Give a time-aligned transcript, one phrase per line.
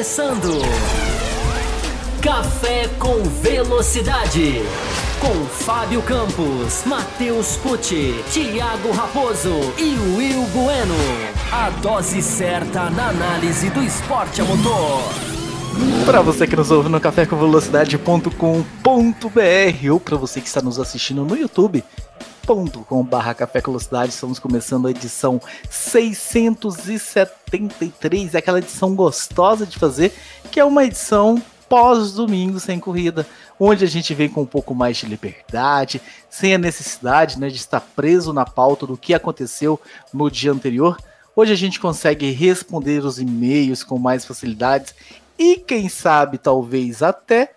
[0.00, 0.58] começando.
[2.22, 4.62] Café com Velocidade.
[5.20, 10.94] Com Fábio Campos, Matheus Pucci, Thiago Raposo e Will Bueno.
[11.52, 15.02] A dose certa na análise do esporte a motor.
[16.06, 21.36] Para você que nos ouve no cafécomvelocidade.com.br ou para você que está nos assistindo no
[21.36, 21.84] YouTube,
[22.50, 24.12] youtube.com.br Café Velocidade.
[24.12, 30.12] Estamos começando a edição 673, aquela edição gostosa de fazer,
[30.50, 33.24] que é uma edição pós-domingo sem corrida,
[33.58, 37.56] onde a gente vem com um pouco mais de liberdade, sem a necessidade né, de
[37.56, 39.80] estar preso na pauta do que aconteceu
[40.12, 40.98] no dia anterior.
[41.36, 44.92] Hoje a gente consegue responder os e-mails com mais facilidades
[45.38, 47.52] e, quem sabe, talvez até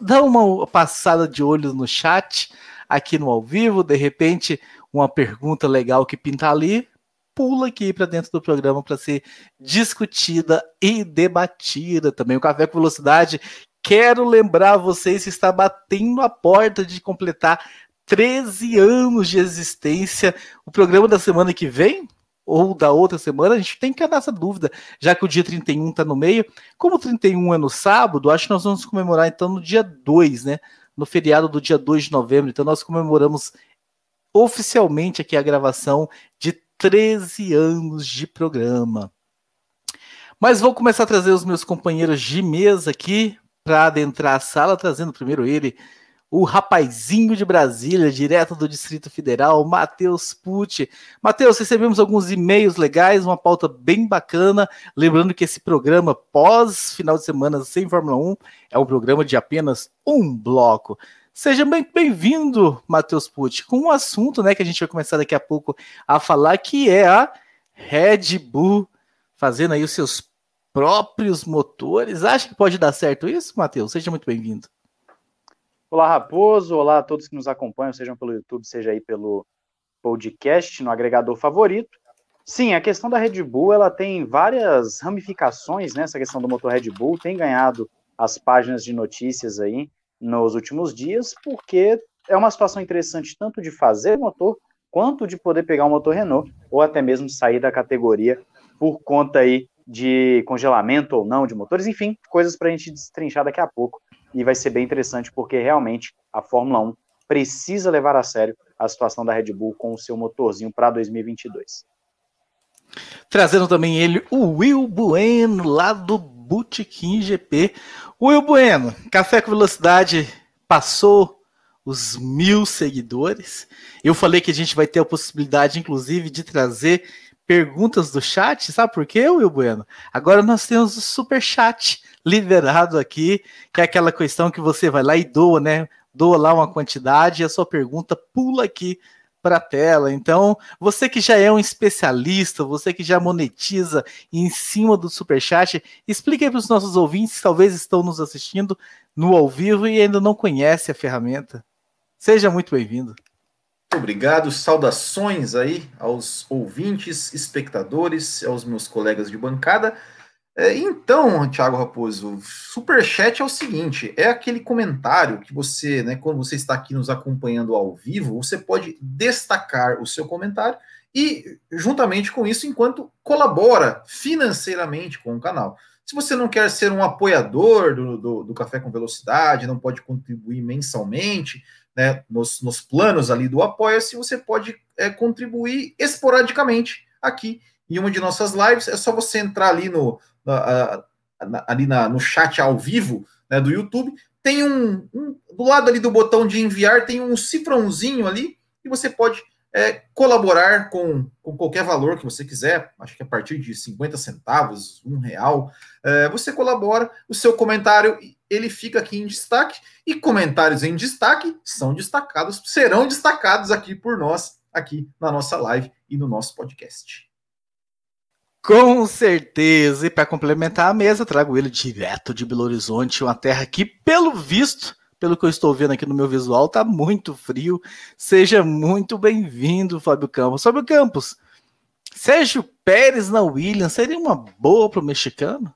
[0.00, 2.50] dar uma passada de olho no chat
[2.90, 4.60] aqui no ao vivo, de repente
[4.92, 6.88] uma pergunta legal que pinta ali,
[7.34, 9.22] pula aqui para dentro do programa para ser
[9.58, 12.36] discutida e debatida também.
[12.36, 13.40] O Café com Velocidade,
[13.80, 17.64] quero lembrar vocês está batendo a porta de completar
[18.04, 20.34] 13 anos de existência.
[20.66, 22.08] O programa da semana que vem,
[22.44, 24.68] ou da outra semana, a gente tem que dar essa dúvida,
[25.00, 26.44] já que o dia 31 está no meio.
[26.76, 30.44] Como o 31 é no sábado, acho que nós vamos comemorar então no dia 2,
[30.44, 30.58] né?
[30.96, 32.50] No feriado do dia 2 de novembro.
[32.50, 33.52] Então nós comemoramos
[34.34, 39.12] oficialmente aqui a gravação de 13 anos de programa.
[40.38, 44.76] Mas vou começar a trazer os meus companheiros de mesa aqui para adentrar a sala,
[44.76, 45.76] trazendo primeiro ele,
[46.30, 50.88] o rapazinho de Brasília, direto do Distrito Federal, Matheus Pucci.
[51.20, 54.68] Matheus, recebemos alguns e-mails legais, uma pauta bem bacana.
[54.96, 58.36] Lembrando que esse programa, pós final de semana sem Fórmula 1,
[58.70, 60.96] é um programa de apenas um bloco.
[61.34, 65.40] Seja bem-vindo, Matheus Pucci, com um assunto né, que a gente vai começar daqui a
[65.40, 65.76] pouco
[66.06, 67.32] a falar, que é a
[67.72, 68.88] Red Bull
[69.36, 70.22] fazendo aí os seus
[70.72, 72.22] próprios motores.
[72.22, 73.90] Acha que pode dar certo isso, Matheus?
[73.90, 74.68] Seja muito bem-vindo.
[75.92, 76.76] Olá, Raposo.
[76.76, 79.44] Olá a todos que nos acompanham, sejam pelo YouTube, seja aí pelo
[80.00, 81.98] podcast, no agregador favorito.
[82.46, 86.04] Sim, a questão da Red Bull, ela tem várias ramificações, né?
[86.04, 89.90] Essa questão do motor Red Bull tem ganhado as páginas de notícias aí
[90.20, 94.58] nos últimos dias, porque é uma situação interessante tanto de fazer motor,
[94.92, 98.40] quanto de poder pegar um motor Renault, ou até mesmo sair da categoria
[98.78, 103.44] por conta aí de congelamento ou não de motores, enfim, coisas para a gente destrinchar
[103.44, 104.00] daqui a pouco
[104.34, 106.96] e vai ser bem interessante porque realmente a Fórmula 1
[107.26, 111.84] precisa levar a sério a situação da Red Bull com o seu motorzinho para 2022.
[113.28, 117.72] Trazendo também ele, o Will Bueno, lá do Botequim GP.
[118.20, 120.28] Will Bueno, Café com Velocidade
[120.66, 121.40] passou
[121.84, 123.68] os mil seguidores.
[124.02, 127.04] Eu falei que a gente vai ter a possibilidade, inclusive, de trazer
[127.46, 128.72] perguntas do chat.
[128.72, 129.86] Sabe por quê, Will Bueno?
[130.12, 133.42] Agora nós temos o super chat liberado aqui,
[133.72, 135.88] que é aquela questão que você vai lá e doa, né?
[136.12, 138.98] Doa lá uma quantidade e a sua pergunta pula aqui
[139.42, 140.12] para a tela.
[140.12, 145.82] Então, você que já é um especialista, você que já monetiza em cima do superchat,
[146.06, 148.78] explique para os nossos ouvintes que talvez estão nos assistindo
[149.16, 151.64] no ao vivo e ainda não conhece a ferramenta.
[152.18, 153.14] Seja muito bem-vindo.
[153.94, 159.96] Obrigado, saudações aí aos ouvintes, espectadores, aos meus colegas de bancada.
[160.56, 166.38] É, então, Thiago Raposo, superchat é o seguinte: é aquele comentário que você, né, quando
[166.38, 170.78] você está aqui nos acompanhando ao vivo, você pode destacar o seu comentário
[171.14, 175.76] e, juntamente com isso, enquanto colabora financeiramente com o canal.
[176.04, 180.02] Se você não quer ser um apoiador do, do, do Café com Velocidade, não pode
[180.02, 181.62] contribuir mensalmente,
[181.96, 188.10] né, nos, nos planos ali do Apoia-se, você pode é, contribuir esporadicamente aqui em uma
[188.10, 188.88] de nossas lives.
[188.88, 190.20] É só você entrar ali no,
[191.66, 194.12] ali na, no chat ao vivo né, do YouTube,
[194.42, 198.88] tem um, um, do lado ali do botão de enviar tem um cifrãozinho ali e
[198.88, 199.42] você pode
[199.72, 204.16] é, colaborar com, com qualquer valor que você quiser, acho que a partir de 50
[204.16, 205.70] centavos, um real,
[206.02, 208.18] é, você colabora, o seu comentário
[208.48, 214.18] ele fica aqui em destaque e comentários em destaque são destacados, serão destacados aqui por
[214.18, 217.29] nós, aqui na nossa live e no nosso podcast.
[218.62, 220.06] Com certeza.
[220.06, 224.34] E para complementar a mesa, trago ele direto de Belo Horizonte, uma terra que, pelo
[224.34, 227.80] visto, pelo que eu estou vendo aqui no meu visual, tá muito frio.
[228.16, 230.62] Seja muito bem-vindo, Fábio Campos.
[230.62, 231.36] Fábio Campos,
[232.14, 235.74] Sérgio Pérez na Williams seria uma boa para o mexicano?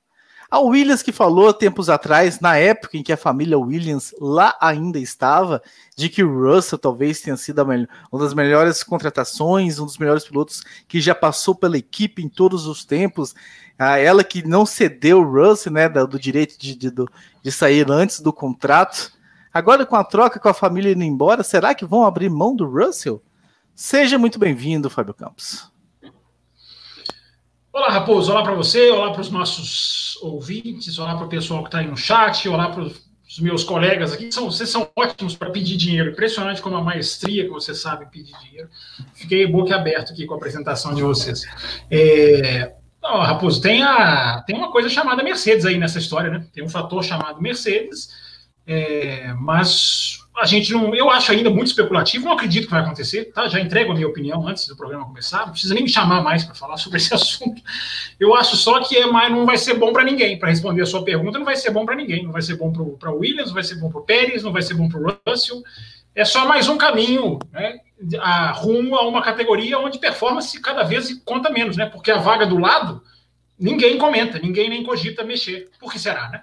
[0.54, 5.00] A Williams que falou tempos atrás, na época em que a família Williams lá ainda
[5.00, 5.60] estava,
[5.96, 10.62] de que o Russell talvez tenha sido uma das melhores contratações, um dos melhores pilotos
[10.86, 13.34] que já passou pela equipe em todos os tempos.
[13.76, 16.92] Ela que não cedeu o Russell, né, do, direito de, de,
[17.42, 19.10] de sair antes do contrato.
[19.52, 22.64] Agora, com a troca com a família indo embora, será que vão abrir mão do
[22.64, 23.20] Russell?
[23.74, 25.73] Seja muito bem-vindo, Fábio Campos.
[27.74, 28.30] Olá, Raposo.
[28.30, 31.88] Olá para você, olá para os nossos ouvintes, olá para o pessoal que está aí
[31.88, 34.30] no chat, olá para os meus colegas aqui.
[34.30, 36.12] São, vocês são ótimos para pedir dinheiro.
[36.12, 38.68] Impressionante como a maestria que vocês sabem pedir dinheiro.
[39.12, 41.42] Fiquei boca aberta aqui com a apresentação de vocês.
[41.90, 46.46] É, não, Raposo, tem, a, tem uma coisa chamada Mercedes aí nessa história, né?
[46.52, 48.08] Tem um fator chamado Mercedes,
[48.64, 53.26] é, mas a gente não, eu acho ainda muito especulativo, não acredito que vai acontecer,
[53.26, 53.48] tá?
[53.48, 56.44] Já entrego a minha opinião antes do programa começar, não precisa nem me chamar mais
[56.44, 57.62] para falar sobre esse assunto.
[58.18, 60.86] Eu acho só que é, mas não vai ser bom para ninguém, para responder a
[60.86, 63.46] sua pergunta, não vai ser bom para ninguém, não vai ser bom para o Williams,
[63.46, 65.62] não vai ser bom para o Pérez, não vai ser bom para o Russell.
[66.14, 67.78] É só mais um caminho, né,
[68.20, 71.86] a, rumo a uma categoria onde performance cada vez conta menos, né?
[71.86, 73.02] Porque a vaga do lado
[73.58, 75.70] ninguém comenta, ninguém nem cogita mexer.
[75.78, 76.42] Por que será, né?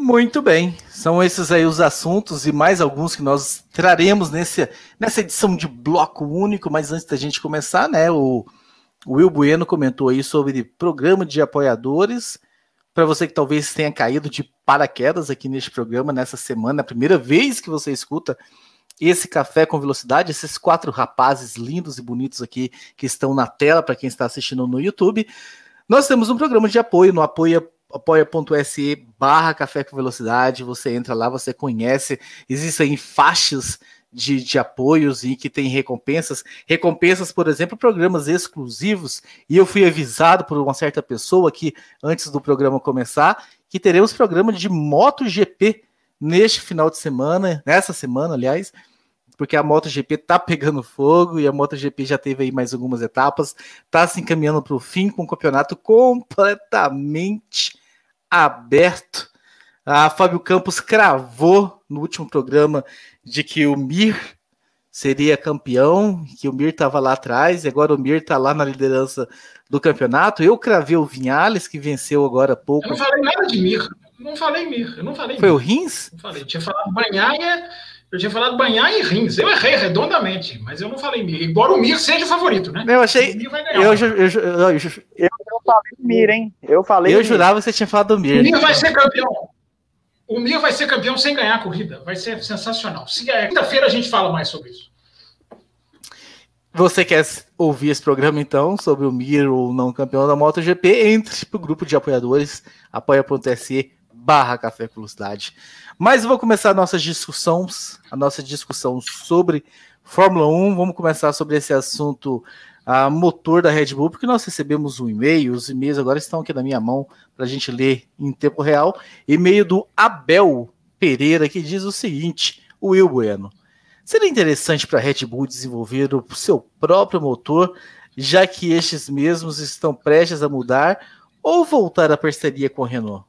[0.00, 4.68] Muito bem, são esses aí os assuntos e mais alguns que nós traremos nesse,
[4.98, 6.70] nessa edição de bloco único.
[6.70, 8.46] Mas antes da gente começar, né, o,
[9.04, 12.38] o Will Bueno comentou aí sobre programa de apoiadores.
[12.94, 16.84] Para você que talvez tenha caído de paraquedas aqui neste programa nessa semana, é a
[16.84, 18.38] primeira vez que você escuta
[19.00, 23.82] esse café com velocidade, esses quatro rapazes lindos e bonitos aqui que estão na tela
[23.82, 25.26] para quem está assistindo no YouTube.
[25.88, 31.14] Nós temos um programa de apoio no apoia apoia.se barra café com velocidade, você entra
[31.14, 33.78] lá, você conhece, existem faixas
[34.12, 39.86] de, de apoios e que tem recompensas, recompensas, por exemplo, programas exclusivos, e eu fui
[39.86, 45.84] avisado por uma certa pessoa aqui, antes do programa começar, que teremos programa de MotoGP
[46.20, 48.72] neste final de semana, nessa semana, aliás,
[49.36, 53.54] porque a MotoGP tá pegando fogo e a MotoGP já teve aí mais algumas etapas,
[53.90, 57.77] tá se encaminhando para o fim com o campeonato completamente
[58.30, 59.28] aberto.
[59.84, 62.84] A Fábio Campos cravou no último programa
[63.24, 64.18] de que o Mir
[64.90, 68.64] seria campeão, que o Mir estava lá atrás, e agora o Mir está lá na
[68.64, 69.28] liderança
[69.70, 70.42] do campeonato.
[70.42, 72.86] Eu cravei o Vinhales, que venceu agora há pouco.
[72.86, 73.88] Eu não falei nada de Mir.
[74.18, 74.98] Não falei Mir.
[74.98, 75.54] Eu não falei Foi Mir.
[75.54, 76.10] o Rins?
[76.12, 76.44] Não falei.
[76.44, 77.70] Tinha falado Banhaia
[78.10, 79.36] eu tinha falado banhar e rins.
[79.36, 81.42] Eu errei redondamente, mas eu não falei Mir.
[81.42, 82.84] Embora o Mir seja o favorito, né?
[82.88, 83.34] Eu achei.
[83.74, 84.70] Eu, eu, eu, eu,
[85.16, 86.54] eu, falei Mir, hein?
[86.62, 87.14] Eu falei.
[87.14, 88.40] Eu jurava que você tinha falado do Mir.
[88.40, 89.48] O Mir vai ser campeão.
[90.26, 92.02] O Mir vai ser campeão sem ganhar a corrida.
[92.04, 93.04] Vai ser sensacional.
[93.28, 94.90] É, quinta-feira a gente fala mais sobre isso.
[96.72, 97.26] Você quer
[97.58, 101.08] ouvir esse programa, então, sobre o Mir ou não campeão da MotoGP?
[101.08, 102.62] Entre para o grupo de apoiadores,
[102.92, 105.54] apoia.se barra Café Velocidade.
[105.98, 109.64] Mas vou começar nossas discussões, a nossa discussão sobre
[110.02, 110.76] Fórmula 1.
[110.76, 112.42] Vamos começar sobre esse assunto
[112.84, 116.54] a motor da Red Bull, porque nós recebemos um e-mail, os e-mails agora estão aqui
[116.54, 117.06] na minha mão
[117.36, 118.98] para a gente ler em tempo real.
[119.26, 123.50] E-mail do Abel Pereira que diz o seguinte: o Will Bueno.
[124.04, 127.76] Seria interessante para a Red Bull desenvolver o seu próprio motor,
[128.16, 130.98] já que estes mesmos estão prestes a mudar,
[131.42, 133.27] ou voltar à parceria com a Renault?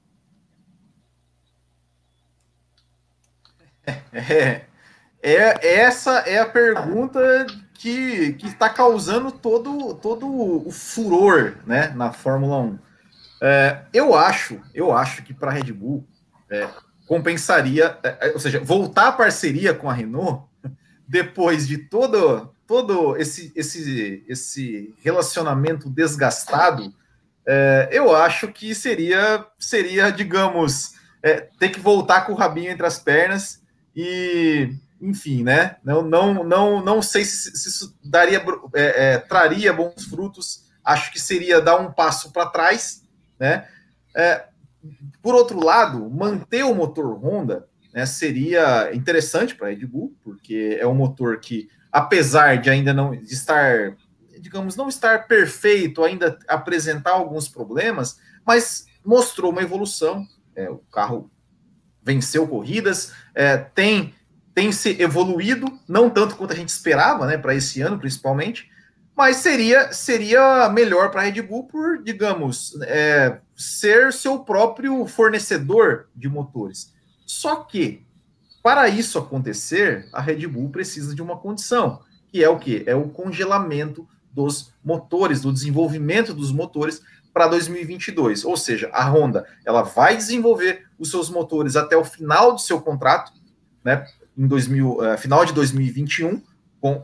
[4.12, 4.62] É,
[5.22, 12.12] é, essa é a pergunta que, que está causando todo, todo o furor né, na
[12.12, 12.80] Fórmula 1.
[13.42, 16.06] É, eu acho, eu acho que para a Red Bull
[16.50, 16.68] é,
[17.08, 20.44] compensaria, é, é, ou seja, voltar à parceria com a Renault
[21.08, 26.94] depois de todo, todo esse, esse, esse relacionamento desgastado,
[27.46, 30.94] é, eu acho que seria, seria digamos,
[31.60, 33.60] ter que voltar com o rabinho entre as pernas
[34.02, 35.76] e, enfim, né?
[35.84, 38.42] Não, não, não, não sei se, se isso daria,
[38.74, 40.64] é, é, traria bons frutos.
[40.82, 43.04] Acho que seria dar um passo para trás,
[43.38, 43.68] né?
[44.16, 44.46] É,
[45.22, 50.78] por outro lado, manter o motor Honda né, seria interessante para a Red Bull, porque
[50.80, 53.98] é um motor que, apesar de ainda não de estar,
[54.40, 60.26] digamos, não estar perfeito, ainda apresentar alguns problemas, mas mostrou uma evolução.
[60.56, 61.30] É, o carro
[62.04, 64.14] venceu corridas, é, tem,
[64.54, 68.70] tem se evoluído, não tanto quanto a gente esperava, né, para esse ano principalmente,
[69.16, 76.08] mas seria, seria melhor para a Red Bull por, digamos, é, ser seu próprio fornecedor
[76.16, 76.94] de motores.
[77.26, 78.02] Só que,
[78.64, 82.02] para isso acontecer, a Red Bull precisa de uma condição,
[82.32, 82.84] que é o que?
[82.86, 84.08] É o congelamento
[84.40, 87.02] dos motores, do desenvolvimento dos motores
[87.34, 88.46] para 2022.
[88.46, 92.80] Ou seja, a Honda ela vai desenvolver os seus motores até o final do seu
[92.80, 93.34] contrato,
[93.84, 94.06] né,
[94.38, 96.42] em 2000, uh, final de 2021,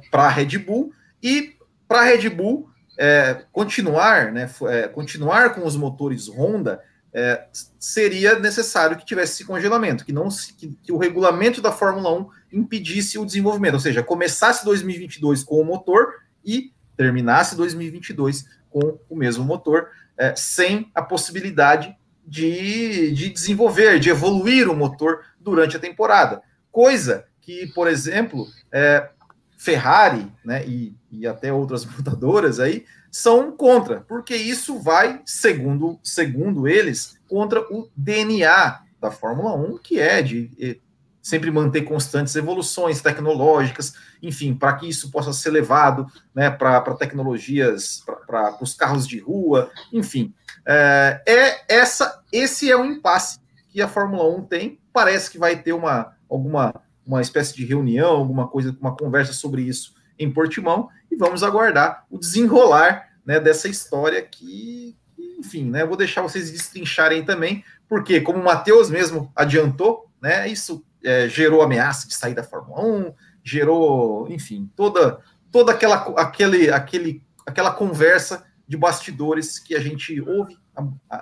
[0.10, 1.56] para a Red Bull e
[1.88, 6.82] para a Red Bull é, continuar, né, é, continuar com os motores Honda,
[7.14, 7.46] é,
[7.78, 12.30] seria necessário que tivesse esse congelamento, que não que, que, o regulamento da Fórmula 1
[12.54, 16.14] impedisse o desenvolvimento, ou seja, começasse 2022 com o motor
[16.44, 24.10] e terminasse 2022 com o mesmo motor, é, sem a possibilidade de, de desenvolver, de
[24.10, 26.42] evoluir o motor durante a temporada.
[26.72, 29.10] Coisa que, por exemplo, é,
[29.58, 36.68] Ferrari né, e, e até outras montadoras aí são contra, porque isso vai, segundo, segundo
[36.68, 40.82] eles, contra o DNA da Fórmula 1, que é de
[41.26, 46.06] sempre manter constantes evoluções tecnológicas, enfim, para que isso possa ser levado
[46.36, 50.36] né, para tecnologias, para os carros de rua, enfim.
[50.64, 53.40] É, é, essa, esse é o impasse
[53.70, 54.80] que a Fórmula 1 tem.
[54.94, 56.72] Parece que vai ter uma, alguma
[57.04, 62.06] uma espécie de reunião, alguma coisa, uma conversa sobre isso em Portimão, e vamos aguardar
[62.10, 64.96] o desenrolar né, dessa história que,
[65.40, 70.86] enfim, né, vou deixar vocês destrincharem também, porque, como o Matheus mesmo adiantou, né, isso
[71.06, 75.20] é, gerou ameaça de sair da Fórmula 1, gerou, enfim, toda,
[75.52, 80.58] toda aquela, aquele, aquele, aquela conversa de bastidores que a gente ouve,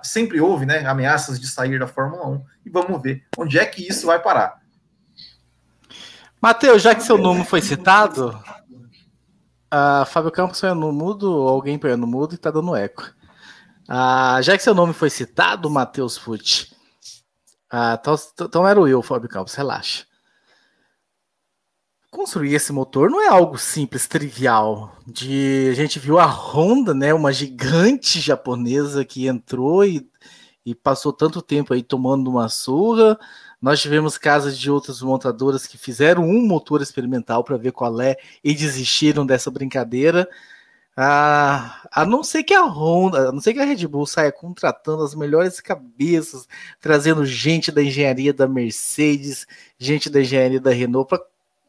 [0.02, 3.86] sempre ouve, né, ameaças de sair da Fórmula 1, e vamos ver onde é que
[3.88, 4.62] isso vai parar.
[6.42, 8.42] Matheus, já que seu nome foi citado,
[9.70, 13.14] a Fábio Campos foi no mudo, alguém põe no mudo e tá dando eco.
[13.88, 16.73] Ah, já que seu nome foi citado, Matheus Fute,
[17.76, 20.06] ah, então, então era o eu, Fábio Campos, relaxa.
[22.12, 24.96] Construir esse motor não é algo simples, trivial.
[25.08, 30.08] De a gente viu a Honda, né, uma gigante japonesa que entrou e,
[30.64, 33.18] e passou tanto tempo aí tomando uma surra,
[33.60, 38.18] nós tivemos casos de outras montadoras que fizeram um motor experimental para ver qual é
[38.44, 40.30] e desistiram dessa brincadeira.
[40.96, 44.32] Ah, a não ser que a Honda, a não ser que a Red Bull saia
[44.32, 46.48] contratando as melhores cabeças,
[46.80, 49.48] trazendo gente da engenharia da Mercedes,
[49.78, 51.20] gente da engenharia da Renault, pra,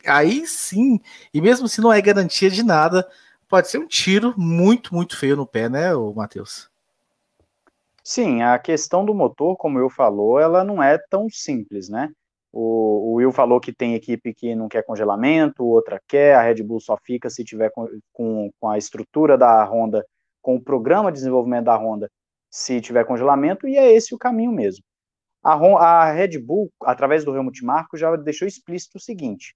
[0.06, 1.00] aí sim,
[1.32, 3.08] e mesmo se não é garantia de nada,
[3.48, 6.68] pode ser um tiro muito, muito feio no pé, né, Matheus?
[8.02, 12.12] Sim, a questão do motor, como o Will falou, ela não é tão simples, né?
[12.56, 16.62] O, o Will falou que tem equipe que não quer congelamento, outra quer, a Red
[16.62, 20.06] Bull só fica se tiver com, com, com a estrutura da Honda,
[20.40, 22.08] com o programa de desenvolvimento da Honda,
[22.48, 24.84] se tiver congelamento, e é esse o caminho mesmo.
[25.42, 29.52] A, a Red Bull, através do Helmut Marko, já deixou explícito o seguinte: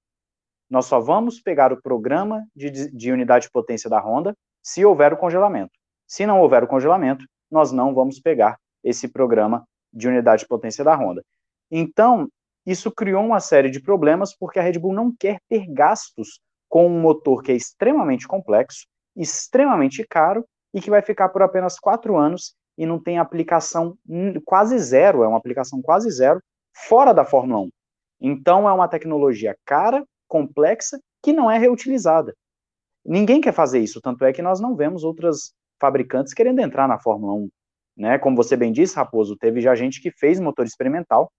[0.69, 5.13] nós só vamos pegar o programa de, de unidade de potência da Honda se houver
[5.13, 5.71] o congelamento.
[6.05, 10.83] Se não houver o congelamento, nós não vamos pegar esse programa de unidade de potência
[10.83, 11.23] da Honda.
[11.71, 12.29] Então,
[12.71, 16.87] isso criou uma série de problemas porque a Red Bull não quer ter gastos com
[16.87, 20.45] um motor que é extremamente complexo, extremamente caro
[20.75, 23.97] e que vai ficar por apenas quatro anos e não tem aplicação
[24.45, 26.43] quase zero, é uma aplicação quase zero
[26.75, 27.71] fora da Fórmula 1.
[28.21, 32.35] Então é uma tecnologia cara, complexa, que não é reutilizada.
[33.03, 36.99] Ninguém quer fazer isso, tanto é que nós não vemos outras fabricantes querendo entrar na
[36.99, 37.49] Fórmula 1.
[37.97, 38.19] Né?
[38.19, 41.33] Como você bem disse, Raposo, teve já gente que fez motor experimental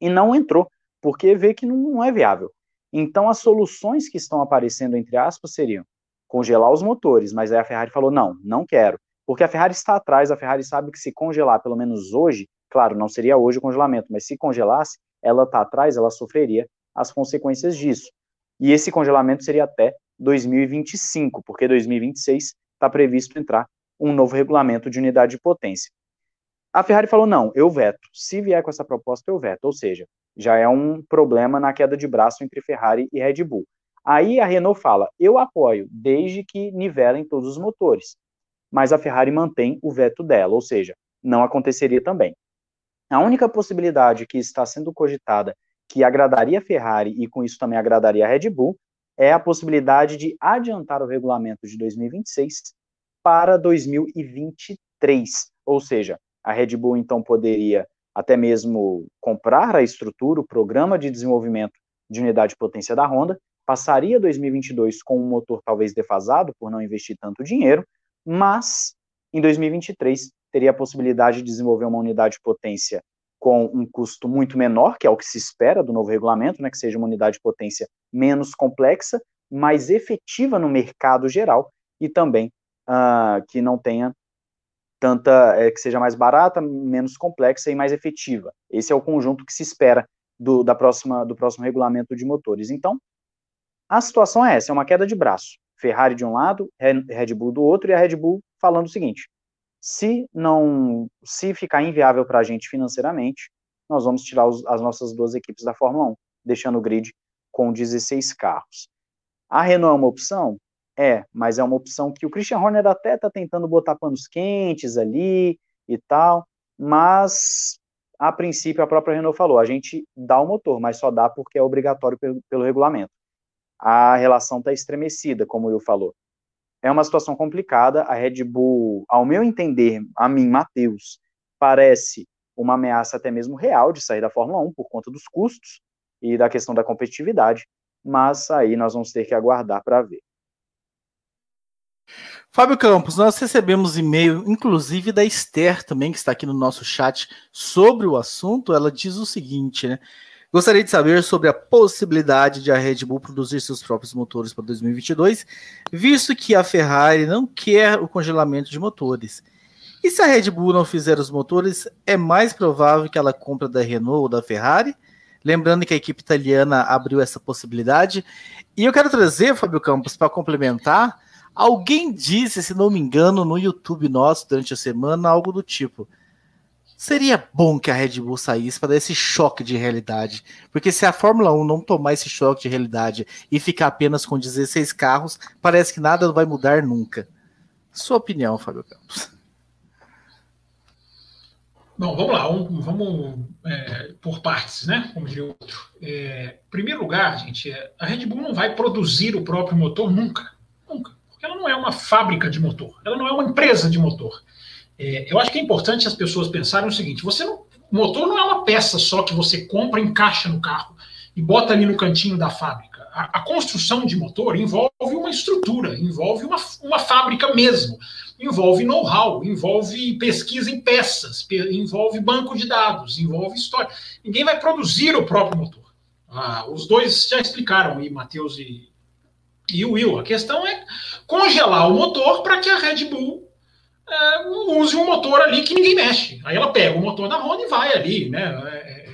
[0.00, 0.68] e não entrou,
[1.00, 2.50] porque vê que não é viável.
[2.92, 5.84] Então, as soluções que estão aparecendo, entre aspas, seriam
[6.26, 8.98] congelar os motores, mas aí a Ferrari falou: não, não quero.
[9.26, 12.96] Porque a Ferrari está atrás, a Ferrari sabe que se congelar, pelo menos hoje, claro,
[12.96, 17.76] não seria hoje o congelamento, mas se congelasse, ela está atrás, ela sofreria as consequências
[17.76, 18.10] disso.
[18.58, 23.66] E esse congelamento seria até 2025, porque 2026 está previsto entrar
[24.00, 25.90] um novo regulamento de unidade de potência.
[26.78, 28.08] A Ferrari falou: não, eu veto.
[28.14, 29.64] Se vier com essa proposta, eu veto.
[29.64, 30.06] Ou seja,
[30.36, 33.66] já é um problema na queda de braço entre Ferrari e Red Bull.
[34.04, 38.16] Aí a Renault fala: eu apoio, desde que nivelem todos os motores.
[38.70, 42.32] Mas a Ferrari mantém o veto dela, ou seja, não aconteceria também.
[43.10, 45.56] A única possibilidade que está sendo cogitada
[45.88, 48.78] que agradaria a Ferrari e com isso também agradaria a Red Bull
[49.16, 52.72] é a possibilidade de adiantar o regulamento de 2026
[53.20, 55.28] para 2023.
[55.66, 56.16] Ou seja,
[56.48, 61.74] a Red Bull então poderia até mesmo comprar a estrutura, o programa de desenvolvimento
[62.08, 66.80] de unidade de potência da Honda, passaria 2022 com um motor talvez defasado por não
[66.80, 67.84] investir tanto dinheiro,
[68.24, 68.94] mas
[69.30, 73.02] em 2023 teria a possibilidade de desenvolver uma unidade de potência
[73.38, 76.70] com um custo muito menor, que é o que se espera do novo regulamento, né,
[76.70, 82.50] que seja uma unidade de potência menos complexa, mais efetiva no mercado geral e também
[82.88, 84.14] uh, que não tenha
[85.00, 88.52] tanta, é, que seja mais barata, menos complexa e mais efetiva.
[88.70, 92.70] Esse é o conjunto que se espera do, da próxima, do próximo regulamento de motores.
[92.70, 92.98] Então,
[93.88, 95.58] a situação é essa, é uma queda de braço.
[95.76, 99.28] Ferrari de um lado, Red Bull do outro, e a Red Bull falando o seguinte:
[99.80, 103.50] se não, se ficar inviável para a gente financeiramente,
[103.88, 106.14] nós vamos tirar os, as nossas duas equipes da Fórmula 1,
[106.44, 107.12] deixando o grid
[107.50, 108.88] com 16 carros.
[109.48, 110.58] A Renault é uma opção?
[110.98, 114.96] É, mas é uma opção que o Christian Horner até está tentando botar panos quentes
[114.96, 116.44] ali e tal,
[116.76, 117.78] mas
[118.18, 121.56] a princípio a própria Renault falou, a gente dá o motor, mas só dá porque
[121.56, 123.12] é obrigatório pelo, pelo regulamento.
[123.78, 126.12] A relação está estremecida, como o falou.
[126.82, 131.20] É uma situação complicada, a Red Bull, ao meu entender, a mim, Matheus,
[131.60, 132.26] parece
[132.56, 135.80] uma ameaça até mesmo real de sair da Fórmula 1 por conta dos custos
[136.20, 137.68] e da questão da competitividade,
[138.04, 140.20] mas aí nós vamos ter que aguardar para ver.
[142.50, 147.28] Fábio Campos, nós recebemos e-mail, inclusive da Esther também, que está aqui no nosso chat,
[147.52, 148.72] sobre o assunto.
[148.72, 149.98] Ela diz o seguinte, né?
[150.50, 154.64] Gostaria de saber sobre a possibilidade de a Red Bull produzir seus próprios motores para
[154.64, 155.46] 2022,
[155.92, 159.42] visto que a Ferrari não quer o congelamento de motores.
[160.02, 163.68] E se a Red Bull não fizer os motores, é mais provável que ela compre
[163.68, 164.94] da Renault ou da Ferrari?
[165.44, 168.24] Lembrando que a equipe italiana abriu essa possibilidade.
[168.74, 171.18] E eu quero trazer, Fábio Campos, para complementar,
[171.58, 176.08] Alguém disse, se não me engano, no YouTube nosso durante a semana, algo do tipo.
[176.96, 180.44] Seria bom que a Red Bull saísse para dar esse choque de realidade.
[180.70, 184.38] Porque se a Fórmula 1 não tomar esse choque de realidade e ficar apenas com
[184.38, 187.28] 16 carros, parece que nada vai mudar nunca.
[187.90, 189.28] Sua opinião, Fábio Campos.
[191.98, 195.10] Bom, vamos lá, vamos, vamos é, por partes, né?
[195.12, 195.90] Como diria outro.
[196.00, 200.52] É, primeiro lugar, gente, é, a Red Bull não vai produzir o próprio motor nunca.
[200.88, 203.96] Nunca porque ela não é uma fábrica de motor, ela não é uma empresa de
[203.96, 204.42] motor.
[204.98, 208.36] É, eu acho que é importante as pessoas pensarem o seguinte: você não, motor não
[208.36, 210.96] é uma peça só que você compra, encaixa no carro
[211.36, 213.06] e bota ali no cantinho da fábrica.
[213.12, 217.96] A, a construção de motor envolve uma estrutura, envolve uma, uma fábrica mesmo,
[218.40, 223.90] envolve know-how, envolve pesquisa em peças, envolve banco de dados, envolve história.
[224.24, 225.84] Ninguém vai produzir o próprio motor.
[226.28, 228.88] Ah, os dois já explicaram aí, Matheus e,
[229.72, 230.18] e o Will.
[230.18, 230.84] A questão é
[231.26, 233.48] congelar o motor para que a Red Bull
[234.08, 236.40] é, use um motor ali que ninguém mexe.
[236.44, 238.44] Aí ela pega o motor da Honda e vai ali, né?
[238.66, 239.08] É, é,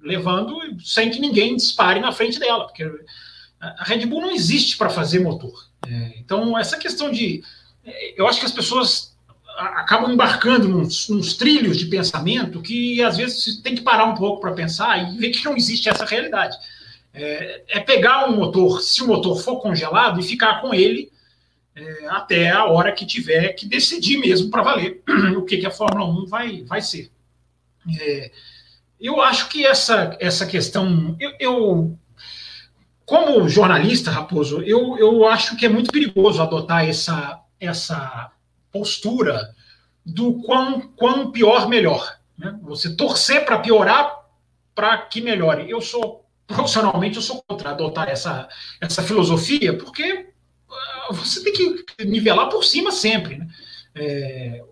[0.00, 2.84] levando sem que ninguém dispare na frente dela, porque
[3.60, 5.68] a Red Bull não existe para fazer motor.
[5.86, 7.42] É, então, essa questão de.
[7.84, 9.12] É, eu acho que as pessoas
[9.56, 14.40] acabam embarcando nos, nos, trilhos de pensamento que às vezes tem que parar um pouco
[14.40, 16.56] para pensar e ver que não existe essa realidade
[17.14, 21.12] é, é, pegar um motor, se o motor for congelado, e ficar com ele
[21.74, 25.02] é, até a hora que tiver que decidir mesmo para valer
[25.36, 27.10] o que, que, a Fórmula 1 vai, vai ser.
[28.00, 28.30] É,
[29.00, 31.16] eu acho que essa, essa questão.
[31.18, 31.98] Eu, eu,
[33.04, 38.30] como jornalista, Raposo, eu, eu acho que é muito perigoso adotar essa, essa
[38.70, 39.54] postura
[40.04, 42.16] do quão, quão pior, melhor.
[42.38, 42.58] Né?
[42.62, 44.22] Você torcer para piorar
[44.74, 45.68] para que melhore.
[45.68, 48.48] Eu sou profissionalmente eu sou contra adotar essa,
[48.80, 50.26] essa filosofia, porque
[50.68, 53.38] uh, você tem que nivelar por cima sempre.
[53.38, 53.48] Né?
[53.94, 54.64] É,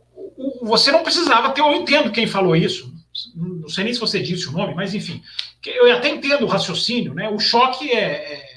[0.63, 2.93] você não precisava ter, eu entendo quem falou isso,
[3.35, 5.23] não sei nem se você disse o nome, mas enfim,
[5.67, 7.29] eu até entendo o raciocínio, né?
[7.29, 8.51] O choque é, é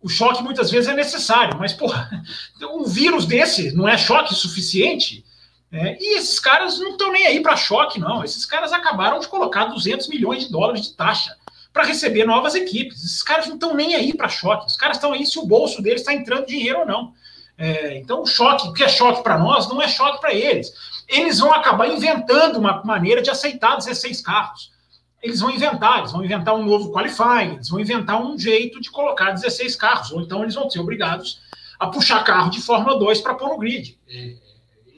[0.00, 2.08] o choque muitas vezes é necessário, mas porra,
[2.62, 5.24] um vírus desse não é choque suficiente.
[5.72, 8.22] É, e esses caras não estão nem aí para choque, não.
[8.22, 11.36] Esses caras acabaram de colocar 200 milhões de dólares de taxa
[11.76, 13.04] para receber novas equipes.
[13.04, 14.66] Esses caras não estão nem aí para choque.
[14.66, 17.12] Os caras estão aí se o bolso deles está entrando dinheiro ou não.
[17.58, 20.72] É, então, o choque, o que é choque para nós, não é choque para eles.
[21.06, 24.72] Eles vão acabar inventando uma maneira de aceitar 16 carros.
[25.22, 28.90] Eles vão inventar, eles vão inventar um novo qualifying, eles vão inventar um jeito de
[28.90, 31.40] colocar 16 carros, ou então eles vão ser obrigados
[31.78, 33.98] a puxar carro de Fórmula 2 para pôr no grid.
[34.08, 34.34] É,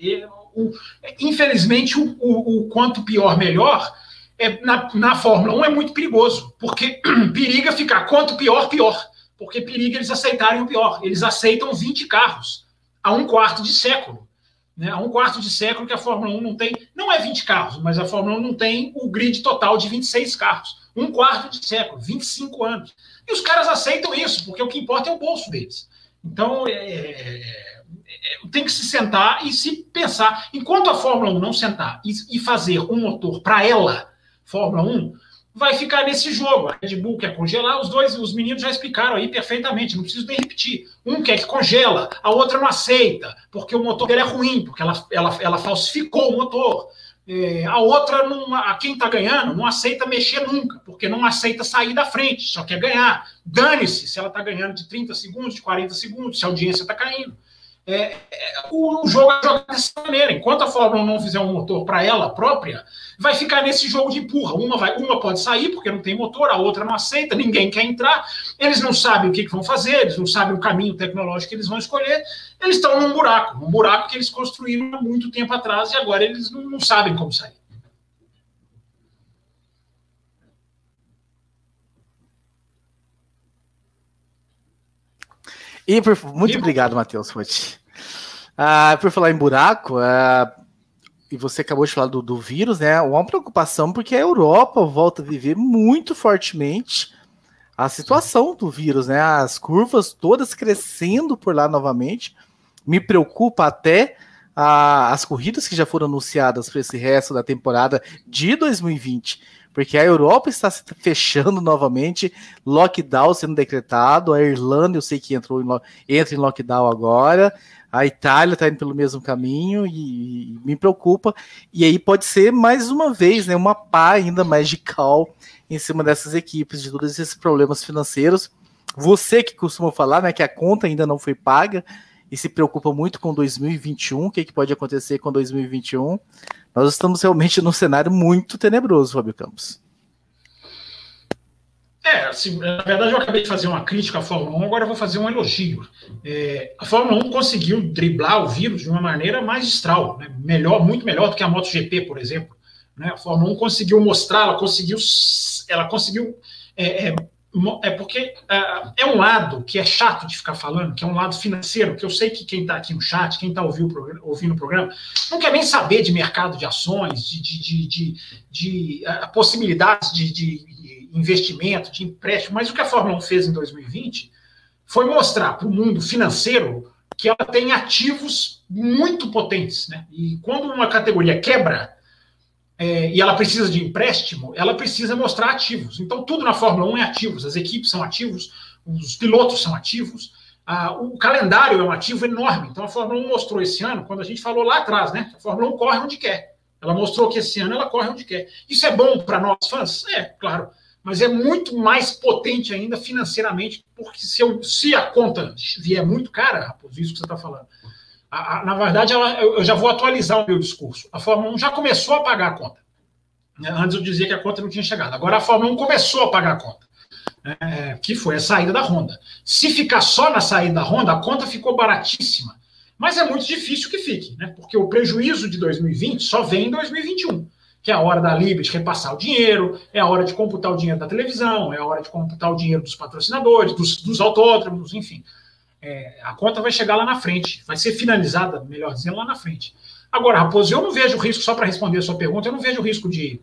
[0.01, 0.73] é, o,
[1.19, 3.93] infelizmente, o, o, o quanto pior, melhor
[4.39, 7.01] é, na, na Fórmula 1 é muito perigoso, porque
[7.35, 9.09] periga ficar quanto pior, pior.
[9.37, 11.01] Porque periga eles aceitarem o pior.
[11.03, 12.67] Eles aceitam 20 carros
[13.03, 14.29] a um quarto de século.
[14.77, 14.91] Né?
[14.91, 17.83] Há um quarto de século que a Fórmula 1 não tem, não é 20 carros,
[17.83, 20.77] mas a Fórmula 1 não tem o grid total de 26 carros.
[20.95, 22.95] Um quarto de século, 25 anos.
[23.27, 25.89] E os caras aceitam isso, porque o que importa é o bolso deles.
[26.25, 27.69] Então, é, é, é
[28.51, 30.49] tem que se sentar e se pensar.
[30.53, 34.09] Enquanto a Fórmula 1 não sentar e, e fazer um motor para ela,
[34.49, 35.13] Fórmula 1,
[35.55, 36.69] vai ficar nesse jogo.
[36.69, 40.27] A Red Bull quer congelar, os dois, os meninos já explicaram aí perfeitamente, não preciso
[40.27, 40.89] nem repetir.
[41.05, 44.81] Um quer que congela, a outra não aceita, porque o motor dele é ruim, porque
[44.81, 46.89] ela, ela, ela falsificou o motor.
[47.27, 51.63] É, a outra, não, a quem está ganhando, não aceita mexer nunca, porque não aceita
[51.63, 53.27] sair da frente, só quer ganhar.
[53.45, 56.95] Dane-se se ela está ganhando de 30 segundos, de 40 segundos, se a audiência está
[56.95, 57.37] caindo.
[57.89, 60.31] É, é, o, jogo é jogado dessa maneira.
[60.31, 62.85] Enquanto a Fórmula 1 não fizer um motor para ela própria,
[63.19, 64.53] vai ficar nesse jogo de empurra.
[64.53, 67.87] Uma, vai, uma pode sair porque não tem motor, a outra não aceita, ninguém quer
[67.87, 68.27] entrar.
[68.59, 71.55] Eles não sabem o que, que vão fazer, eles não sabem o caminho tecnológico que
[71.55, 72.23] eles vão escolher.
[72.61, 76.23] Eles estão num buraco, um buraco que eles construíram há muito tempo atrás e agora
[76.23, 77.57] eles não, não sabem como sair.
[85.87, 86.03] E
[86.35, 87.78] muito obrigado, Matheus Fonte.
[88.61, 90.53] Ah, por falar em buraco, ah,
[91.31, 93.01] e você acabou de falar do, do vírus, né?
[93.01, 97.15] Uma preocupação porque a Europa volta a viver muito fortemente
[97.77, 99.21] a situação do vírus, né?
[99.21, 102.35] As curvas todas crescendo por lá novamente.
[102.85, 104.17] Me preocupa até
[104.57, 109.41] ah, as corridas que já foram anunciadas para esse resto da temporada de 2020
[109.79, 112.33] porque a Europa está se fechando novamente,
[112.67, 115.67] lockdown sendo decretado, a Irlanda eu sei que entrou em,
[116.09, 117.55] entra em lockdown agora,
[117.91, 121.35] a Itália está indo pelo mesmo caminho e, e, me preocupa.
[121.73, 125.35] E aí pode ser mais uma vez, né, uma pá ainda mais de cal
[125.69, 128.51] em cima dessas equipes, de todos esses problemas financeiros.
[128.97, 131.85] Você que costuma falar, né, que a conta ainda não foi paga
[132.31, 136.19] e se preocupa muito com 2021, o que, que pode acontecer com 2021?
[136.75, 139.81] Nós estamos realmente num cenário muito tenebroso, Fábio Campos.
[142.05, 144.97] É, assim, na verdade eu acabei de fazer uma crítica à Fórmula 1, agora vou
[144.97, 145.87] fazer um elogio.
[146.25, 150.35] É, a Fórmula 1 conseguiu driblar o vírus de uma maneira magistral, né?
[150.39, 152.57] melhor, muito melhor do que a MotoGP, por exemplo.
[152.97, 153.11] Né?
[153.13, 154.97] A Fórmula 1 conseguiu mostrar, ela conseguiu,
[155.69, 156.39] ela conseguiu
[156.77, 157.17] é, é,
[157.83, 161.15] é porque é, é, um lado que é chato de ficar falando, que é um
[161.15, 164.55] lado financeiro, que eu sei que quem está aqui no chat, quem está ouvindo, ouvindo
[164.55, 164.93] o programa,
[165.31, 168.17] não quer nem saber de mercado de ações, de, de, de, de,
[168.51, 170.78] de possibilidades de, de
[171.13, 174.31] investimento, de empréstimo, mas o que a Fórmula 1 fez em 2020
[174.85, 179.89] foi mostrar para o mundo financeiro que ela tem ativos muito potentes.
[179.89, 180.07] Né?
[180.11, 181.95] E quando uma categoria quebra,
[182.79, 185.99] é, e ela precisa de empréstimo, ela precisa mostrar ativos.
[185.99, 188.53] Então, tudo na Fórmula 1 é ativos, as equipes são ativos,
[188.87, 190.33] os pilotos são ativos,
[191.01, 192.69] o calendário é um ativo enorme.
[192.69, 195.33] Então, a Fórmula 1 mostrou esse ano, quando a gente falou lá atrás, né?
[195.37, 196.57] A Fórmula 1 corre onde quer.
[196.81, 198.49] Ela mostrou que esse ano ela corre onde quer.
[198.69, 200.05] Isso é bom para nós fãs?
[200.09, 200.69] É, claro.
[201.09, 206.31] Mas é muito mais potente ainda financeiramente, porque se, eu, se a conta vier muito
[206.31, 207.67] cara, Raposo, isso que você está falando,
[208.31, 211.09] a, a, na verdade, ela, eu, eu, já vou atualizar o meu discurso.
[211.11, 212.81] A Fórmula 1 já começou a pagar a conta.
[213.59, 215.15] Né, antes eu dizia que a conta não tinha chegado.
[215.15, 216.87] Agora a Fórmula 1 começou a pagar a conta.
[217.59, 219.19] É, que foi a saída da Honda.
[219.43, 222.55] Se ficar só na saída da Honda, a conta ficou baratíssima.
[222.99, 224.49] Mas é muito difícil que fique, né?
[224.49, 227.49] Porque o prejuízo de 2020 só vem em 2021,
[227.89, 230.77] que é a hora da Liberty repassar o dinheiro, é a hora de computar o
[230.77, 234.93] dinheiro da televisão, é a hora de computar o dinheiro dos patrocinadores, dos, dos autódromos,
[234.93, 235.25] enfim
[235.81, 239.37] é, a conta vai chegar lá na frente, vai ser finalizada, melhor dizendo, lá na
[239.37, 239.75] frente.
[240.11, 242.83] Agora, Raposo, eu não vejo risco, só para responder a sua pergunta, eu não vejo
[242.83, 243.41] risco de.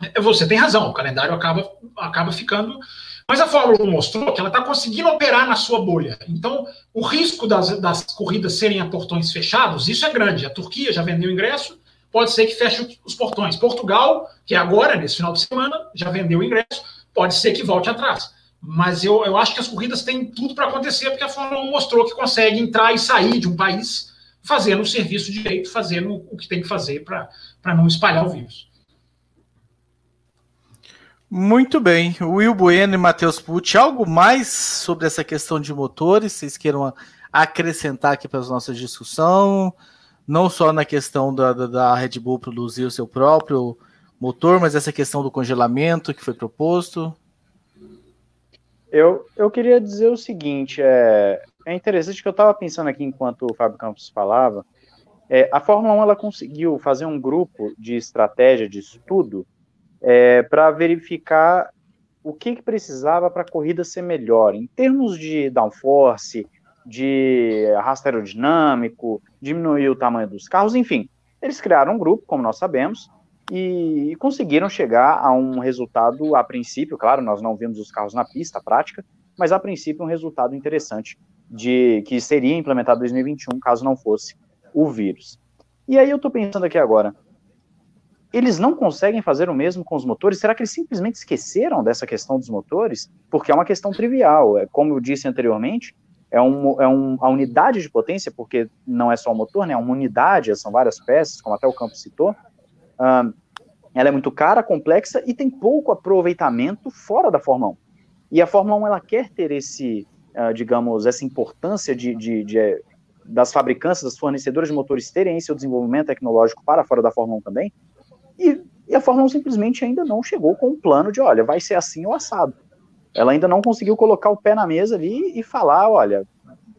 [0.00, 2.78] É, você tem razão, o calendário acaba, acaba ficando.
[3.26, 6.18] Mas a Fórmula 1 mostrou que ela está conseguindo operar na sua bolha.
[6.26, 10.46] Então, o risco das, das corridas serem a portões fechados, isso é grande.
[10.46, 11.78] A Turquia já vendeu ingresso,
[12.10, 13.56] pode ser que feche os portões.
[13.56, 16.82] Portugal, que é agora, nesse final de semana, já vendeu ingresso,
[17.14, 18.32] pode ser que volte atrás.
[18.60, 21.70] Mas eu, eu acho que as corridas têm tudo para acontecer, porque a Fórmula 1
[21.70, 26.36] mostrou que consegue entrar e sair de um país fazendo o serviço direito, fazendo o
[26.36, 27.28] que tem que fazer para
[27.74, 28.68] não espalhar o vírus.
[31.30, 32.16] Muito bem.
[32.22, 36.32] Will Bueno e Matheus Pucci, algo mais sobre essa questão de motores?
[36.32, 36.92] Vocês queiram
[37.30, 39.74] acrescentar aqui para a nossa discussão?
[40.28, 43.78] Não só na questão da, da, da Red Bull produzir o seu próprio
[44.20, 47.16] motor, mas essa questão do congelamento que foi proposto?
[48.92, 53.46] Eu, eu queria dizer o seguinte, é, é interessante que eu estava pensando aqui enquanto
[53.50, 54.66] o Fábio Campos falava,
[55.30, 59.46] é, a Fórmula 1 ela conseguiu fazer um grupo de estratégia, de estudo,
[60.00, 61.70] é, para verificar
[62.22, 66.46] o que, que precisava para a corrida ser melhor, em termos de downforce,
[66.88, 71.06] de arrasto aerodinâmico, diminuir o tamanho dos carros, enfim.
[71.40, 73.10] Eles criaram um grupo, como nós sabemos,
[73.52, 78.24] e, conseguiram chegar a um resultado, a princípio, claro, nós não vimos os carros na
[78.24, 79.04] pista prática,
[79.38, 81.18] mas a princípio um resultado interessante
[81.50, 84.34] de que seria implementado em 2021 caso não fosse
[84.72, 85.38] o vírus.
[85.86, 87.14] E aí eu estou pensando aqui agora,
[88.32, 90.38] eles não conseguem fazer o mesmo com os motores?
[90.38, 93.10] Será que eles simplesmente esqueceram dessa questão dos motores?
[93.30, 94.58] Porque é uma questão trivial.
[94.58, 95.94] É, como eu disse anteriormente,
[96.30, 99.74] é, um, é um, a unidade de potência, porque não é só o motor, né?
[99.74, 102.30] É uma unidade, são várias peças, como até o Campo citou.
[102.98, 103.32] Uh,
[103.94, 107.76] ela é muito cara, complexa e tem pouco aproveitamento fora da Fórmula 1.
[108.32, 112.82] E a Fórmula 1 ela quer ter esse, uh, digamos, essa importância de, de, de,
[113.24, 117.42] das fabricantes, das fornecedoras de motores terem seu desenvolvimento tecnológico para fora da Fórmula 1
[117.42, 117.72] também.
[118.38, 121.58] E, e a Fórmula 1 simplesmente ainda não chegou com um plano de, olha, vai
[121.58, 122.54] ser assim ou assado.
[123.14, 126.26] Ela ainda não conseguiu colocar o pé na mesa ali e falar, olha,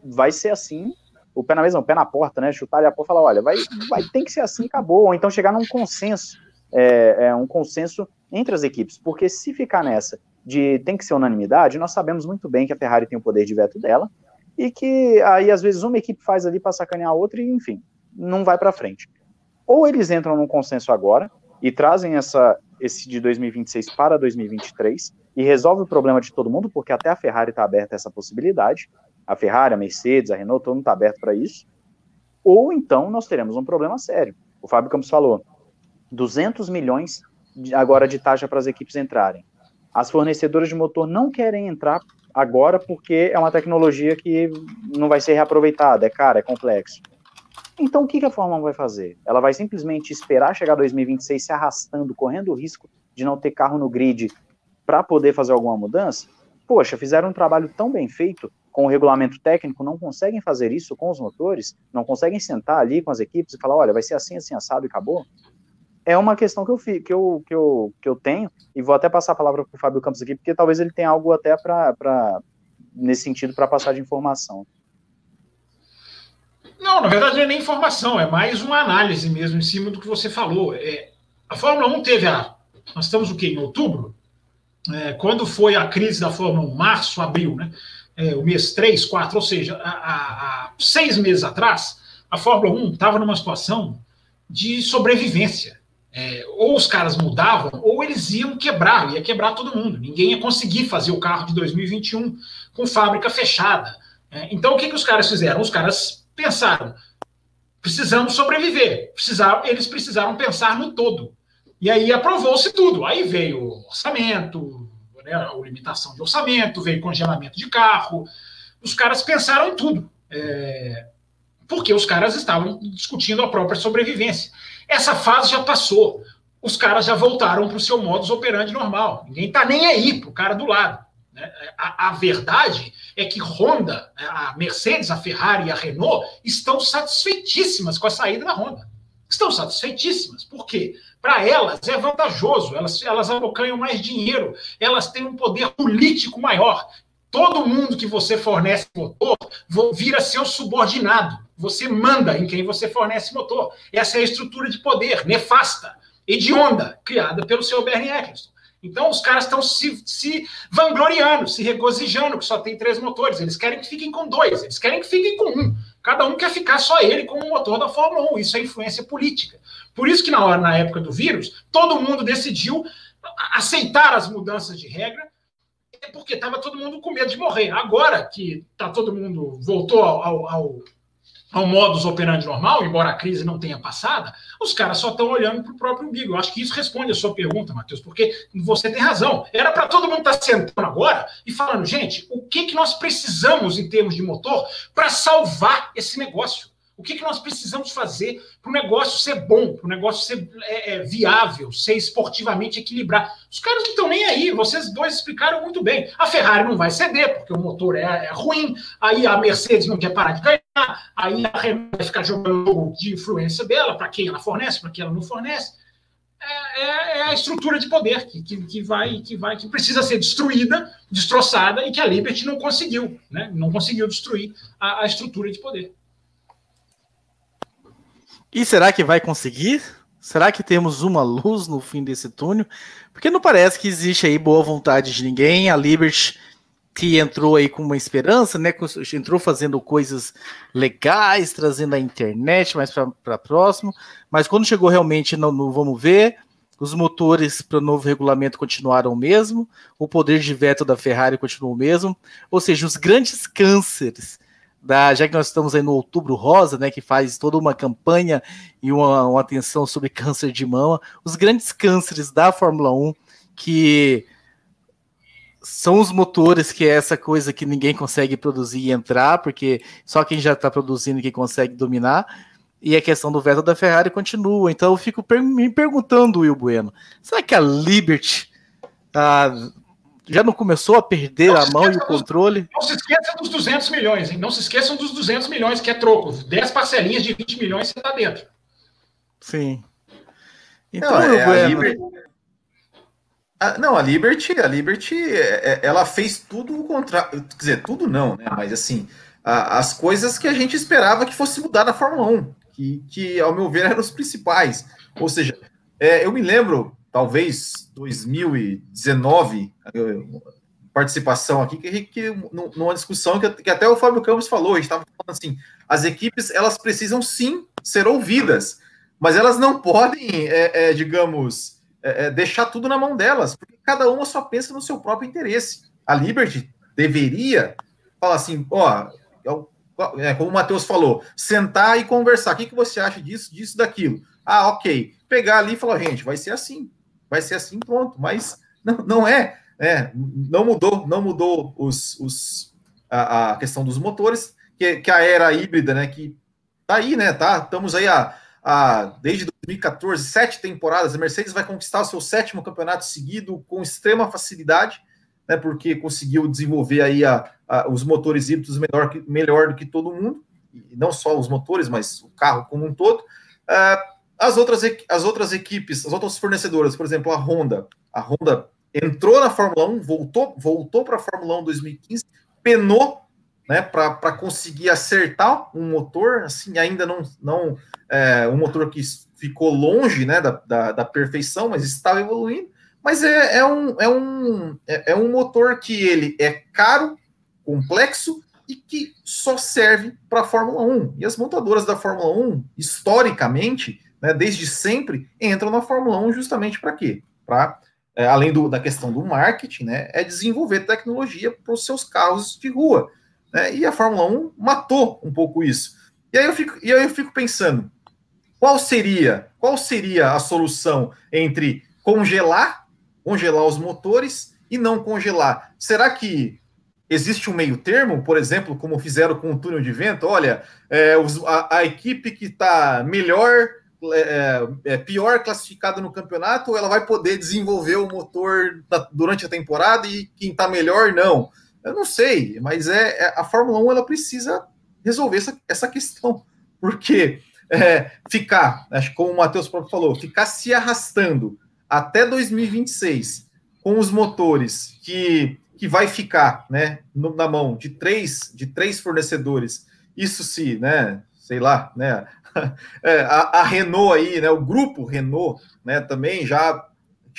[0.02, 0.92] vai ser assim,
[1.34, 2.52] o pé na mesa, não, o pé na porta, né?
[2.52, 3.56] Chutar ali a porta e falar, olha, vai,
[3.88, 5.06] vai, tem que ser assim, acabou.
[5.06, 6.38] Ou então chegar num consenso,
[6.72, 8.98] é, é, um consenso entre as equipes.
[8.98, 12.76] Porque se ficar nessa de tem que ser unanimidade, nós sabemos muito bem que a
[12.76, 14.10] Ferrari tem o poder de veto dela
[14.56, 17.82] e que aí às vezes uma equipe faz ali para sacanear a outra e enfim,
[18.14, 19.08] não vai para frente.
[19.66, 21.30] Ou eles entram num consenso agora
[21.62, 26.68] e trazem essa esse de 2026 para 2023 e resolve o problema de todo mundo,
[26.68, 28.90] porque até a Ferrari está aberta a essa possibilidade.
[29.26, 31.66] A Ferrari, a Mercedes, a Renault, todo mundo está aberto para isso.
[32.42, 34.34] Ou então nós teremos um problema sério.
[34.60, 35.44] O Fábio Campos falou:
[36.10, 37.22] 200 milhões
[37.54, 39.44] de, agora de taxa para as equipes entrarem.
[39.92, 42.00] As fornecedoras de motor não querem entrar
[42.32, 44.50] agora porque é uma tecnologia que
[44.96, 47.00] não vai ser reaproveitada, é cara, é complexo.
[47.80, 49.16] Então o que, a Fórmula 1 vai fazer?
[49.26, 53.78] Ela vai simplesmente esperar chegar 2026 se arrastando, correndo o risco de não ter carro
[53.78, 54.28] no grid
[54.84, 56.28] para poder fazer alguma mudança?
[56.66, 60.94] Poxa, fizeram um trabalho tão bem feito com o regulamento técnico, não conseguem fazer isso
[60.94, 64.14] com os motores, não conseguem sentar ali com as equipes e falar, olha, vai ser
[64.14, 65.24] assim, assim, assado e acabou?
[66.04, 69.08] é uma questão que eu, que eu, que eu, que eu tenho, e vou até
[69.08, 72.40] passar a palavra para o Fábio Campos aqui, porque talvez ele tenha algo até para
[72.94, 74.66] nesse sentido para passar de informação.
[76.80, 80.00] Não, na verdade não é nem informação, é mais uma análise mesmo em cima do
[80.00, 80.74] que você falou.
[80.74, 81.10] É,
[81.48, 82.54] a Fórmula 1 teve a.
[82.96, 83.48] Nós estamos o quê?
[83.48, 84.14] Em outubro?
[84.92, 87.70] É, quando foi a crise da Fórmula 1, março, abril, né?
[88.16, 91.98] É, o mês 3, 4, ou seja, há seis meses atrás,
[92.30, 94.00] a Fórmula 1 estava numa situação
[94.48, 95.78] de sobrevivência.
[96.12, 99.98] É, ou os caras mudavam, ou eles iam quebrar, ia quebrar todo mundo.
[99.98, 102.36] Ninguém ia conseguir fazer o carro de 2021
[102.72, 103.96] com fábrica fechada.
[104.30, 105.60] É, então, o que, que os caras fizeram?
[105.60, 106.94] Os caras pensaram:
[107.80, 109.12] precisamos sobreviver.
[109.14, 111.34] Precisaram, eles precisaram pensar no todo.
[111.80, 113.04] E aí aprovou-se tudo.
[113.04, 114.88] Aí veio orçamento,
[115.24, 118.24] né, a limitação de orçamento, veio congelamento de carro.
[118.82, 120.10] Os caras pensaram em tudo.
[120.30, 121.06] É,
[121.66, 124.50] porque os caras estavam discutindo a própria sobrevivência.
[124.88, 126.22] Essa fase já passou.
[126.60, 129.24] Os caras já voltaram para o seu modus operandi normal.
[129.26, 131.04] Ninguém está nem aí para o cara do lado.
[131.32, 131.50] Né?
[131.78, 136.80] A, a, verdade é que Honda, né, a Mercedes, a Ferrari e a Renault estão
[136.80, 138.88] satisfeitíssimas com a saída da Honda.
[139.28, 140.44] Estão satisfeitíssimas.
[140.44, 140.96] Por quê?
[141.22, 146.88] Para elas é vantajoso, elas, elas abocanham mais dinheiro, elas têm um poder político maior.
[147.30, 149.36] Todo mundo que você fornece motor
[149.94, 151.38] vira seu subordinado.
[151.56, 153.72] Você manda em quem você fornece motor.
[153.92, 155.94] Essa é a estrutura de poder nefasta,
[156.26, 158.50] hedionda, criada pelo seu Bernie Eccleston.
[158.82, 163.40] Então, os caras estão se, se vangloriando, se regozijando que só tem três motores.
[163.40, 165.76] Eles querem que fiquem com dois, eles querem que fiquem com um.
[166.02, 168.38] Cada um quer ficar só ele com o motor da Fórmula 1.
[168.38, 169.60] Isso é influência política.
[169.94, 172.84] Por isso que na hora, na época do vírus, todo mundo decidiu
[173.52, 175.28] aceitar as mudanças de regra,
[176.12, 177.70] porque estava todo mundo com medo de morrer.
[177.70, 180.74] Agora que tá todo mundo voltou ao, ao ao
[181.52, 185.72] modus operandi normal, embora a crise não tenha passado, os caras só estão olhando para
[185.72, 186.34] o próprio umbigo.
[186.34, 189.44] Eu acho que isso responde a sua pergunta, Matheus, porque você tem razão.
[189.52, 192.94] Era para todo mundo estar tá sentando agora e falando, gente, o que, que nós
[192.94, 196.70] precisamos em termos de motor para salvar esse negócio?
[197.00, 200.50] O que, que nós precisamos fazer para o negócio ser bom, para o negócio ser
[200.64, 203.30] é, é, viável, ser esportivamente equilibrado?
[203.50, 206.12] Os caras não estão nem aí, vocês dois explicaram muito bem.
[206.18, 209.96] A Ferrari não vai ceder, porque o motor é, é ruim, aí a Mercedes não
[209.96, 210.59] quer parar de ganhar,
[211.16, 214.90] aí a Renault vai ficar jogando jogo de influência dela, para quem ela fornece, para
[214.90, 215.78] quem ela não fornece.
[216.42, 220.02] É, é, é, a estrutura de poder que, que, que, vai, que vai, que precisa
[220.02, 223.50] ser destruída, destroçada, e que a Liberty não conseguiu, né?
[223.54, 225.94] não conseguiu destruir a, a estrutura de poder.
[228.52, 229.82] E será que vai conseguir?
[230.18, 232.66] Será que temos uma luz no fim desse túnel?
[233.12, 235.70] Porque não parece que existe aí boa vontade de ninguém.
[235.70, 236.38] A Liberty
[236.94, 238.74] que entrou aí com uma esperança, né?
[239.14, 240.34] Entrou fazendo coisas
[240.74, 243.94] legais, trazendo a internet mais para próximo.
[244.30, 246.36] Mas quando chegou realmente no, no vamos ver,
[246.78, 251.36] os motores para o novo regulamento continuaram o mesmo, o poder de veto da Ferrari
[251.36, 252.16] continuou o mesmo,
[252.50, 254.38] ou seja, os grandes cânceres
[254.82, 258.42] da, já que nós estamos aí no Outubro Rosa, né, que faz toda uma campanha
[258.82, 263.12] e uma, uma atenção sobre câncer de mama, os grandes cânceres da Fórmula 1,
[263.54, 264.26] que
[265.62, 270.24] são os motores, que é essa coisa que ninguém consegue produzir e entrar, porque só
[270.24, 272.26] quem já está produzindo que consegue dominar,
[272.80, 274.70] e a questão do veto da Ferrari continua.
[274.70, 276.92] Então eu fico per me perguntando, Will Bueno,
[277.22, 278.50] será que a Liberty
[279.14, 279.52] ah,
[280.26, 282.68] já não começou a perder não a mão e o controle?
[282.72, 284.38] Não se esqueça dos 200 milhões, hein?
[284.38, 286.32] Não se esqueçam dos 200 milhões, que é troco.
[286.32, 288.46] 10 parcelinhas de 20 milhões você está dentro.
[289.40, 289.82] Sim.
[290.92, 292.29] Então, não, é, bueno, a Liberty...
[293.78, 297.42] não, a Liberty, a Liberty, é, é, ela fez tudo o contrário.
[297.42, 298.46] Quer dizer, tudo não, né?
[298.56, 299.08] Mas assim,
[299.44, 303.40] a, as coisas que a gente esperava que fosse mudar na Fórmula 1, que, que
[303.40, 304.86] ao meu ver eram os principais.
[305.18, 305.58] Ou seja,
[305.98, 309.72] é, eu me lembro talvez 2019,
[310.92, 314.84] participação aqui, que, que numa discussão que, que, até o Fábio Campos falou, a gente
[314.84, 318.78] estava falando assim, as equipes elas precisam sim ser ouvidas,
[319.18, 323.78] mas elas não podem, é, é, digamos, é, é deixar tudo na mão delas, porque
[323.82, 325.82] cada uma só pensa no seu próprio interesse.
[326.06, 327.76] A Liberty deveria
[328.20, 329.08] falar assim, ó,
[330.18, 332.54] é, como o Matheus falou, sentar e conversar.
[332.54, 334.20] O que, que você acha disso, disso, daquilo?
[334.44, 335.14] Ah, ok.
[335.28, 336.90] Pegar ali e falar, gente, vai ser assim
[337.30, 338.20] vai ser assim, pronto.
[338.20, 342.74] Mas não, não é, é, não mudou, não mudou os, os,
[343.08, 346.36] a, a questão dos motores, que, que a era híbrida, né, que
[346.86, 351.66] tá aí, né, tá, estamos aí a, a, desde 2014, sete temporadas, a Mercedes vai
[351.66, 355.00] conquistar o seu sétimo campeonato seguido com extrema facilidade,
[355.48, 360.12] né, porque conseguiu desenvolver aí a, a, os motores híbridos melhor, melhor do que todo
[360.12, 363.20] mundo, e não só os motores, mas o carro como um todo.
[363.20, 368.68] Uh, as outras, as outras equipes, as outras fornecedoras, por exemplo, a Honda, a Honda
[368.92, 372.24] entrou na Fórmula 1, voltou, voltou para a Fórmula 1 em 2015,
[372.62, 373.20] penou
[373.70, 377.76] né, para conseguir acertar um motor, assim, ainda não, não
[378.10, 379.00] é, um motor que
[379.36, 382.68] ficou longe né, da, da, da perfeição, mas estava evoluindo.
[383.00, 387.16] Mas é, é, um, é, um, é, é um motor que ele é caro,
[387.64, 391.14] complexo e que só serve para a Fórmula 1.
[391.18, 396.80] E as montadoras da Fórmula 1, historicamente, né, desde sempre, entram na Fórmula 1 justamente
[396.80, 397.22] para quê?
[397.46, 397.78] Para,
[398.16, 402.58] é, além do, da questão do marketing, né, é desenvolver tecnologia para os seus carros
[402.58, 403.08] de rua.
[403.52, 405.98] Né, e a Fórmula 1 matou um pouco isso.
[406.32, 407.90] E aí eu fico, e aí eu fico pensando,
[408.58, 412.86] qual seria, qual seria a solução entre congelar,
[413.24, 415.74] congelar os motores e não congelar?
[415.78, 416.60] Será que
[417.08, 420.26] existe um meio termo, por exemplo, como fizeram com o túnel de vento?
[420.26, 421.14] Olha, é,
[421.46, 423.68] a, a, equipe que está melhor
[424.14, 429.48] é, é, pior classificada no campeonato ela vai poder desenvolver o motor da, durante a
[429.48, 431.50] temporada e quem está melhor não?
[431.84, 434.66] Eu não sei, mas é, é, a Fórmula 1 ela precisa
[435.04, 436.44] resolver essa, essa questão,
[436.80, 437.40] porque
[437.70, 443.48] é, ficar, acho que como o Matheus próprio falou, ficar se arrastando até 2026
[443.82, 449.86] com os motores que, que vai ficar né, na mão de três, de três fornecedores,
[450.16, 452.26] isso se, né, sei lá, né,
[453.02, 456.86] é, a, a, Renault aí, né, o grupo Renault, né, também já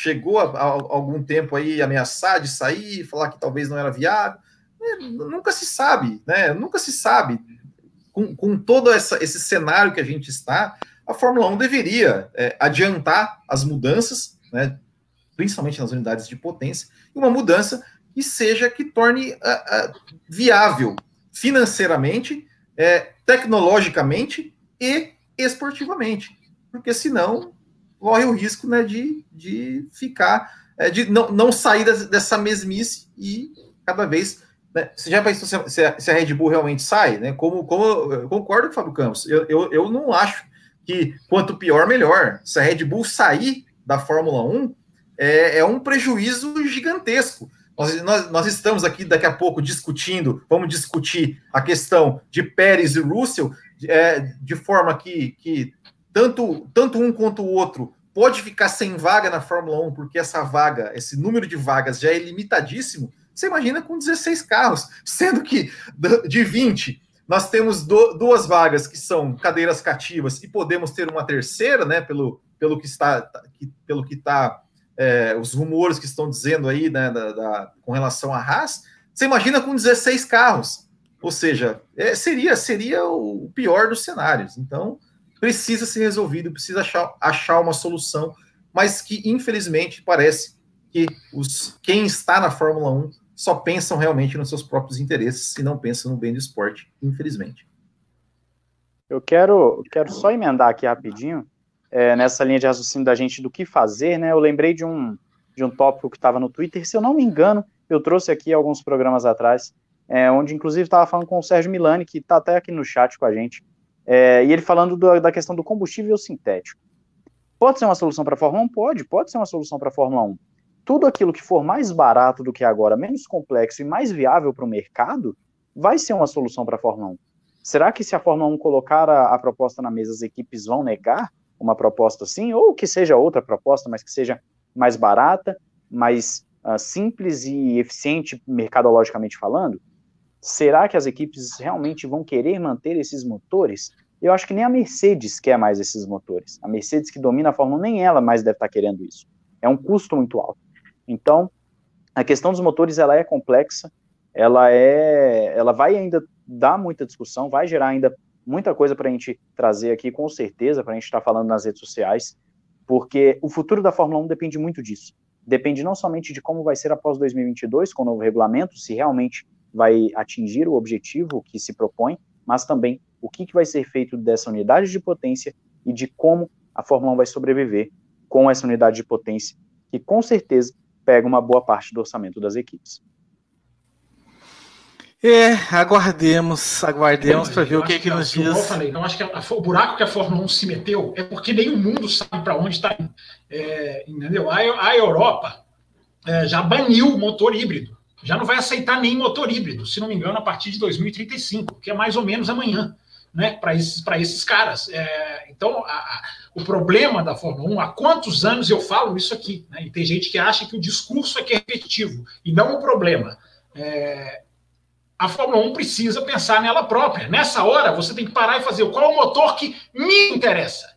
[0.01, 4.39] chegou a, a, algum tempo aí ameaçar de sair, falar que talvez não era viável.
[4.81, 6.53] É, nunca se sabe, né?
[6.53, 7.39] Nunca se sabe.
[8.11, 10.75] Com, com todo essa, esse cenário que a gente está,
[11.07, 14.77] a Fórmula 1 deveria é, adiantar as mudanças, né,
[15.37, 19.37] principalmente nas unidades de potência, e uma mudança que seja que torne
[20.27, 20.95] viável
[21.31, 26.37] financeiramente, é, tecnologicamente e esportivamente,
[26.71, 27.53] porque senão
[28.01, 33.51] corre o risco né, de, de ficar, é, de não, não sair dessa mesmice e
[33.85, 34.41] cada vez.
[34.73, 37.19] Né, você já pensou se a, se a Red Bull realmente sai?
[37.19, 37.31] Né?
[37.31, 40.43] Como, como eu concordo com o Fábio Campos, eu, eu, eu não acho
[40.83, 42.41] que quanto pior, melhor.
[42.43, 44.75] Se a Red Bull sair da Fórmula 1,
[45.15, 47.51] é, é um prejuízo gigantesco.
[47.77, 52.95] Nós, nós, nós, estamos aqui daqui a pouco discutindo, vamos discutir a questão de Pérez
[52.95, 53.51] e Russell,
[53.87, 55.73] é, de forma que, que
[56.13, 60.43] tanto, tanto um quanto o outro pode ficar sem vaga na Fórmula 1, porque essa
[60.43, 63.11] vaga, esse número de vagas já é limitadíssimo.
[63.33, 65.71] Você imagina com 16 carros, sendo que
[66.27, 71.25] de 20 nós temos do, duas vagas que são cadeiras cativas e podemos ter uma
[71.25, 72.01] terceira, né?
[72.01, 73.31] Pelo, pelo que está,
[73.87, 74.61] pelo que está,
[74.97, 77.09] é, os rumores que estão dizendo aí, né?
[77.09, 78.83] Da, da, com relação à Haas.
[79.13, 80.89] Você imagina com 16 carros.
[81.21, 84.57] Ou seja, é, seria, seria o pior dos cenários.
[84.57, 84.99] Então,
[85.41, 88.35] precisa ser resolvido, precisa achar, achar uma solução,
[88.71, 90.55] mas que, infelizmente, parece
[90.91, 95.63] que os, quem está na Fórmula 1 só pensam realmente nos seus próprios interesses e
[95.63, 97.67] não pensam no bem do esporte, infelizmente.
[99.09, 101.45] Eu quero, quero só emendar aqui rapidinho,
[101.89, 104.31] é, nessa linha de raciocínio da gente do que fazer, né?
[104.31, 105.17] Eu lembrei de um,
[105.57, 108.53] de um tópico que estava no Twitter, se eu não me engano, eu trouxe aqui
[108.53, 109.73] alguns programas atrás,
[110.07, 113.17] é, onde inclusive estava falando com o Sérgio Milani, que está até aqui no chat
[113.17, 113.63] com a gente,
[114.05, 116.79] é, e ele falando do, da questão do combustível sintético.
[117.59, 118.69] Pode ser uma solução para a Fórmula 1?
[118.69, 120.37] Pode, pode ser uma solução para a Fórmula 1.
[120.83, 124.65] Tudo aquilo que for mais barato do que agora, menos complexo e mais viável para
[124.65, 125.37] o mercado,
[125.75, 127.17] vai ser uma solução para a Fórmula 1.
[127.63, 130.83] Será que se a Fórmula 1 colocar a, a proposta na mesa, as equipes vão
[130.83, 132.51] negar uma proposta assim?
[132.53, 134.41] Ou que seja outra proposta, mas que seja
[134.75, 135.55] mais barata,
[135.89, 139.79] mais uh, simples e eficiente mercadologicamente falando?
[140.41, 143.91] Será que as equipes realmente vão querer manter esses motores?
[144.19, 146.59] Eu acho que nem a Mercedes quer mais esses motores.
[146.63, 149.27] A Mercedes que domina a Fórmula 1, nem ela mais deve estar querendo isso.
[149.61, 150.59] É um custo muito alto.
[151.07, 151.49] Então,
[152.15, 153.91] a questão dos motores ela é complexa,
[154.33, 158.13] ela é, ela vai ainda dar muita discussão, vai gerar ainda
[158.45, 161.47] muita coisa para a gente trazer aqui, com certeza, para a gente estar tá falando
[161.47, 162.35] nas redes sociais,
[162.87, 165.13] porque o futuro da Fórmula 1 depende muito disso.
[165.45, 169.45] Depende não somente de como vai ser após 2022, com o novo regulamento, se realmente
[169.73, 174.17] vai atingir o objetivo que se propõe, mas também o que, que vai ser feito
[174.17, 175.53] dessa unidade de potência
[175.85, 177.91] e de como a Fórmula 1 vai sobreviver
[178.27, 179.57] com essa unidade de potência,
[179.91, 180.73] que com certeza
[181.05, 183.01] pega uma boa parte do orçamento das equipes.
[185.23, 188.47] É, aguardemos, aguardemos para ver o que, que, que nos diz.
[188.47, 191.21] Eu falei, então acho que a, o buraco que a Fórmula 1 se meteu é
[191.21, 193.13] porque nem o mundo sabe para onde está indo.
[193.47, 194.49] É, entendeu?
[194.49, 195.63] A, a Europa
[196.25, 197.95] é, já baniu o motor híbrido.
[198.23, 201.75] Já não vai aceitar nem motor híbrido, se não me engano, a partir de 2035,
[201.75, 202.95] que é mais ou menos amanhã,
[203.33, 203.53] né?
[203.53, 204.89] Para esses, esses caras.
[204.89, 206.21] É, então, a, a,
[206.53, 209.65] o problema da Fórmula 1, há quantos anos eu falo isso aqui?
[209.69, 209.83] Né?
[209.83, 212.81] E tem gente que acha que o discurso é que é repetitivo, e não o
[212.81, 213.37] problema.
[213.73, 214.43] É,
[215.17, 217.27] a Fórmula 1 precisa pensar nela própria.
[217.27, 220.91] Nessa hora, você tem que parar e fazer qual é o motor que me interessa.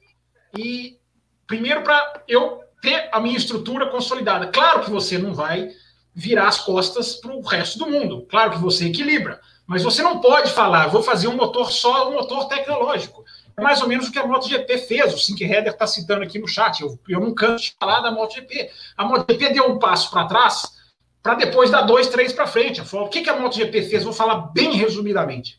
[0.57, 0.99] E,
[1.47, 4.49] primeiro, para eu ter a minha estrutura consolidada.
[4.49, 5.70] Claro que você não vai
[6.15, 8.27] virar as costas para o resto do mundo.
[8.31, 9.41] Claro que você equilibra.
[9.67, 13.25] Mas você não pode falar, vou fazer um motor só, um motor tecnológico.
[13.57, 15.15] É mais ou menos o que a MotoGP fez.
[15.15, 16.81] O Sink Header está citando aqui no chat.
[16.81, 18.71] Eu, eu não canso de falar da MotoGP.
[18.97, 20.75] A MotoGP deu um passo para trás
[21.23, 22.83] para depois dar dois, três para frente.
[22.83, 24.05] O que, que a MotoGP fez?
[24.05, 25.59] Vou falar bem resumidamente.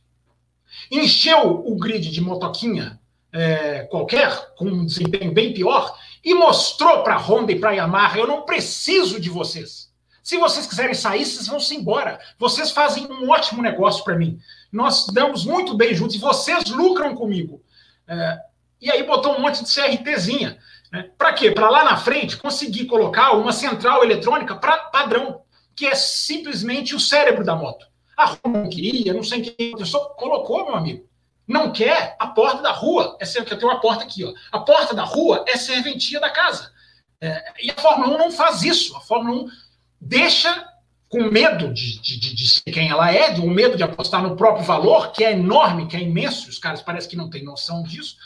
[0.92, 3.00] Encheu o grid de motoquinha
[3.34, 7.74] é, qualquer, com um desempenho bem pior, e mostrou para a Honda e para a
[7.74, 9.85] Yamaha: eu não preciso de vocês.
[10.26, 12.20] Se vocês quiserem sair, vocês vão se embora.
[12.40, 14.40] Vocês fazem um ótimo negócio para mim.
[14.72, 17.62] Nós damos muito bem juntos e vocês lucram comigo.
[18.08, 18.40] É,
[18.82, 20.58] e aí botou um monte de CRTzinha.
[20.92, 21.12] Né?
[21.16, 21.52] Para quê?
[21.52, 25.44] Para lá na frente conseguir colocar uma central eletrônica pra, padrão
[25.76, 27.86] que é simplesmente o cérebro da moto.
[28.18, 31.08] A rua não queria, não sei quem só colocou, meu amigo.
[31.48, 33.16] Não quer a porta da rua.
[33.22, 34.34] É que eu tenho uma porta aqui, ó.
[34.52, 36.74] A porta da rua é serventia da casa.
[37.22, 38.98] É, e a Fórmula 1 não faz isso.
[38.98, 39.65] A Fórmula 1
[40.00, 40.68] deixa
[41.10, 44.66] com medo de, de, de, ser quem ela é, com medo de apostar no próprio
[44.66, 48.18] valor, que é enorme, que é imenso, os caras parecem que não têm noção disso.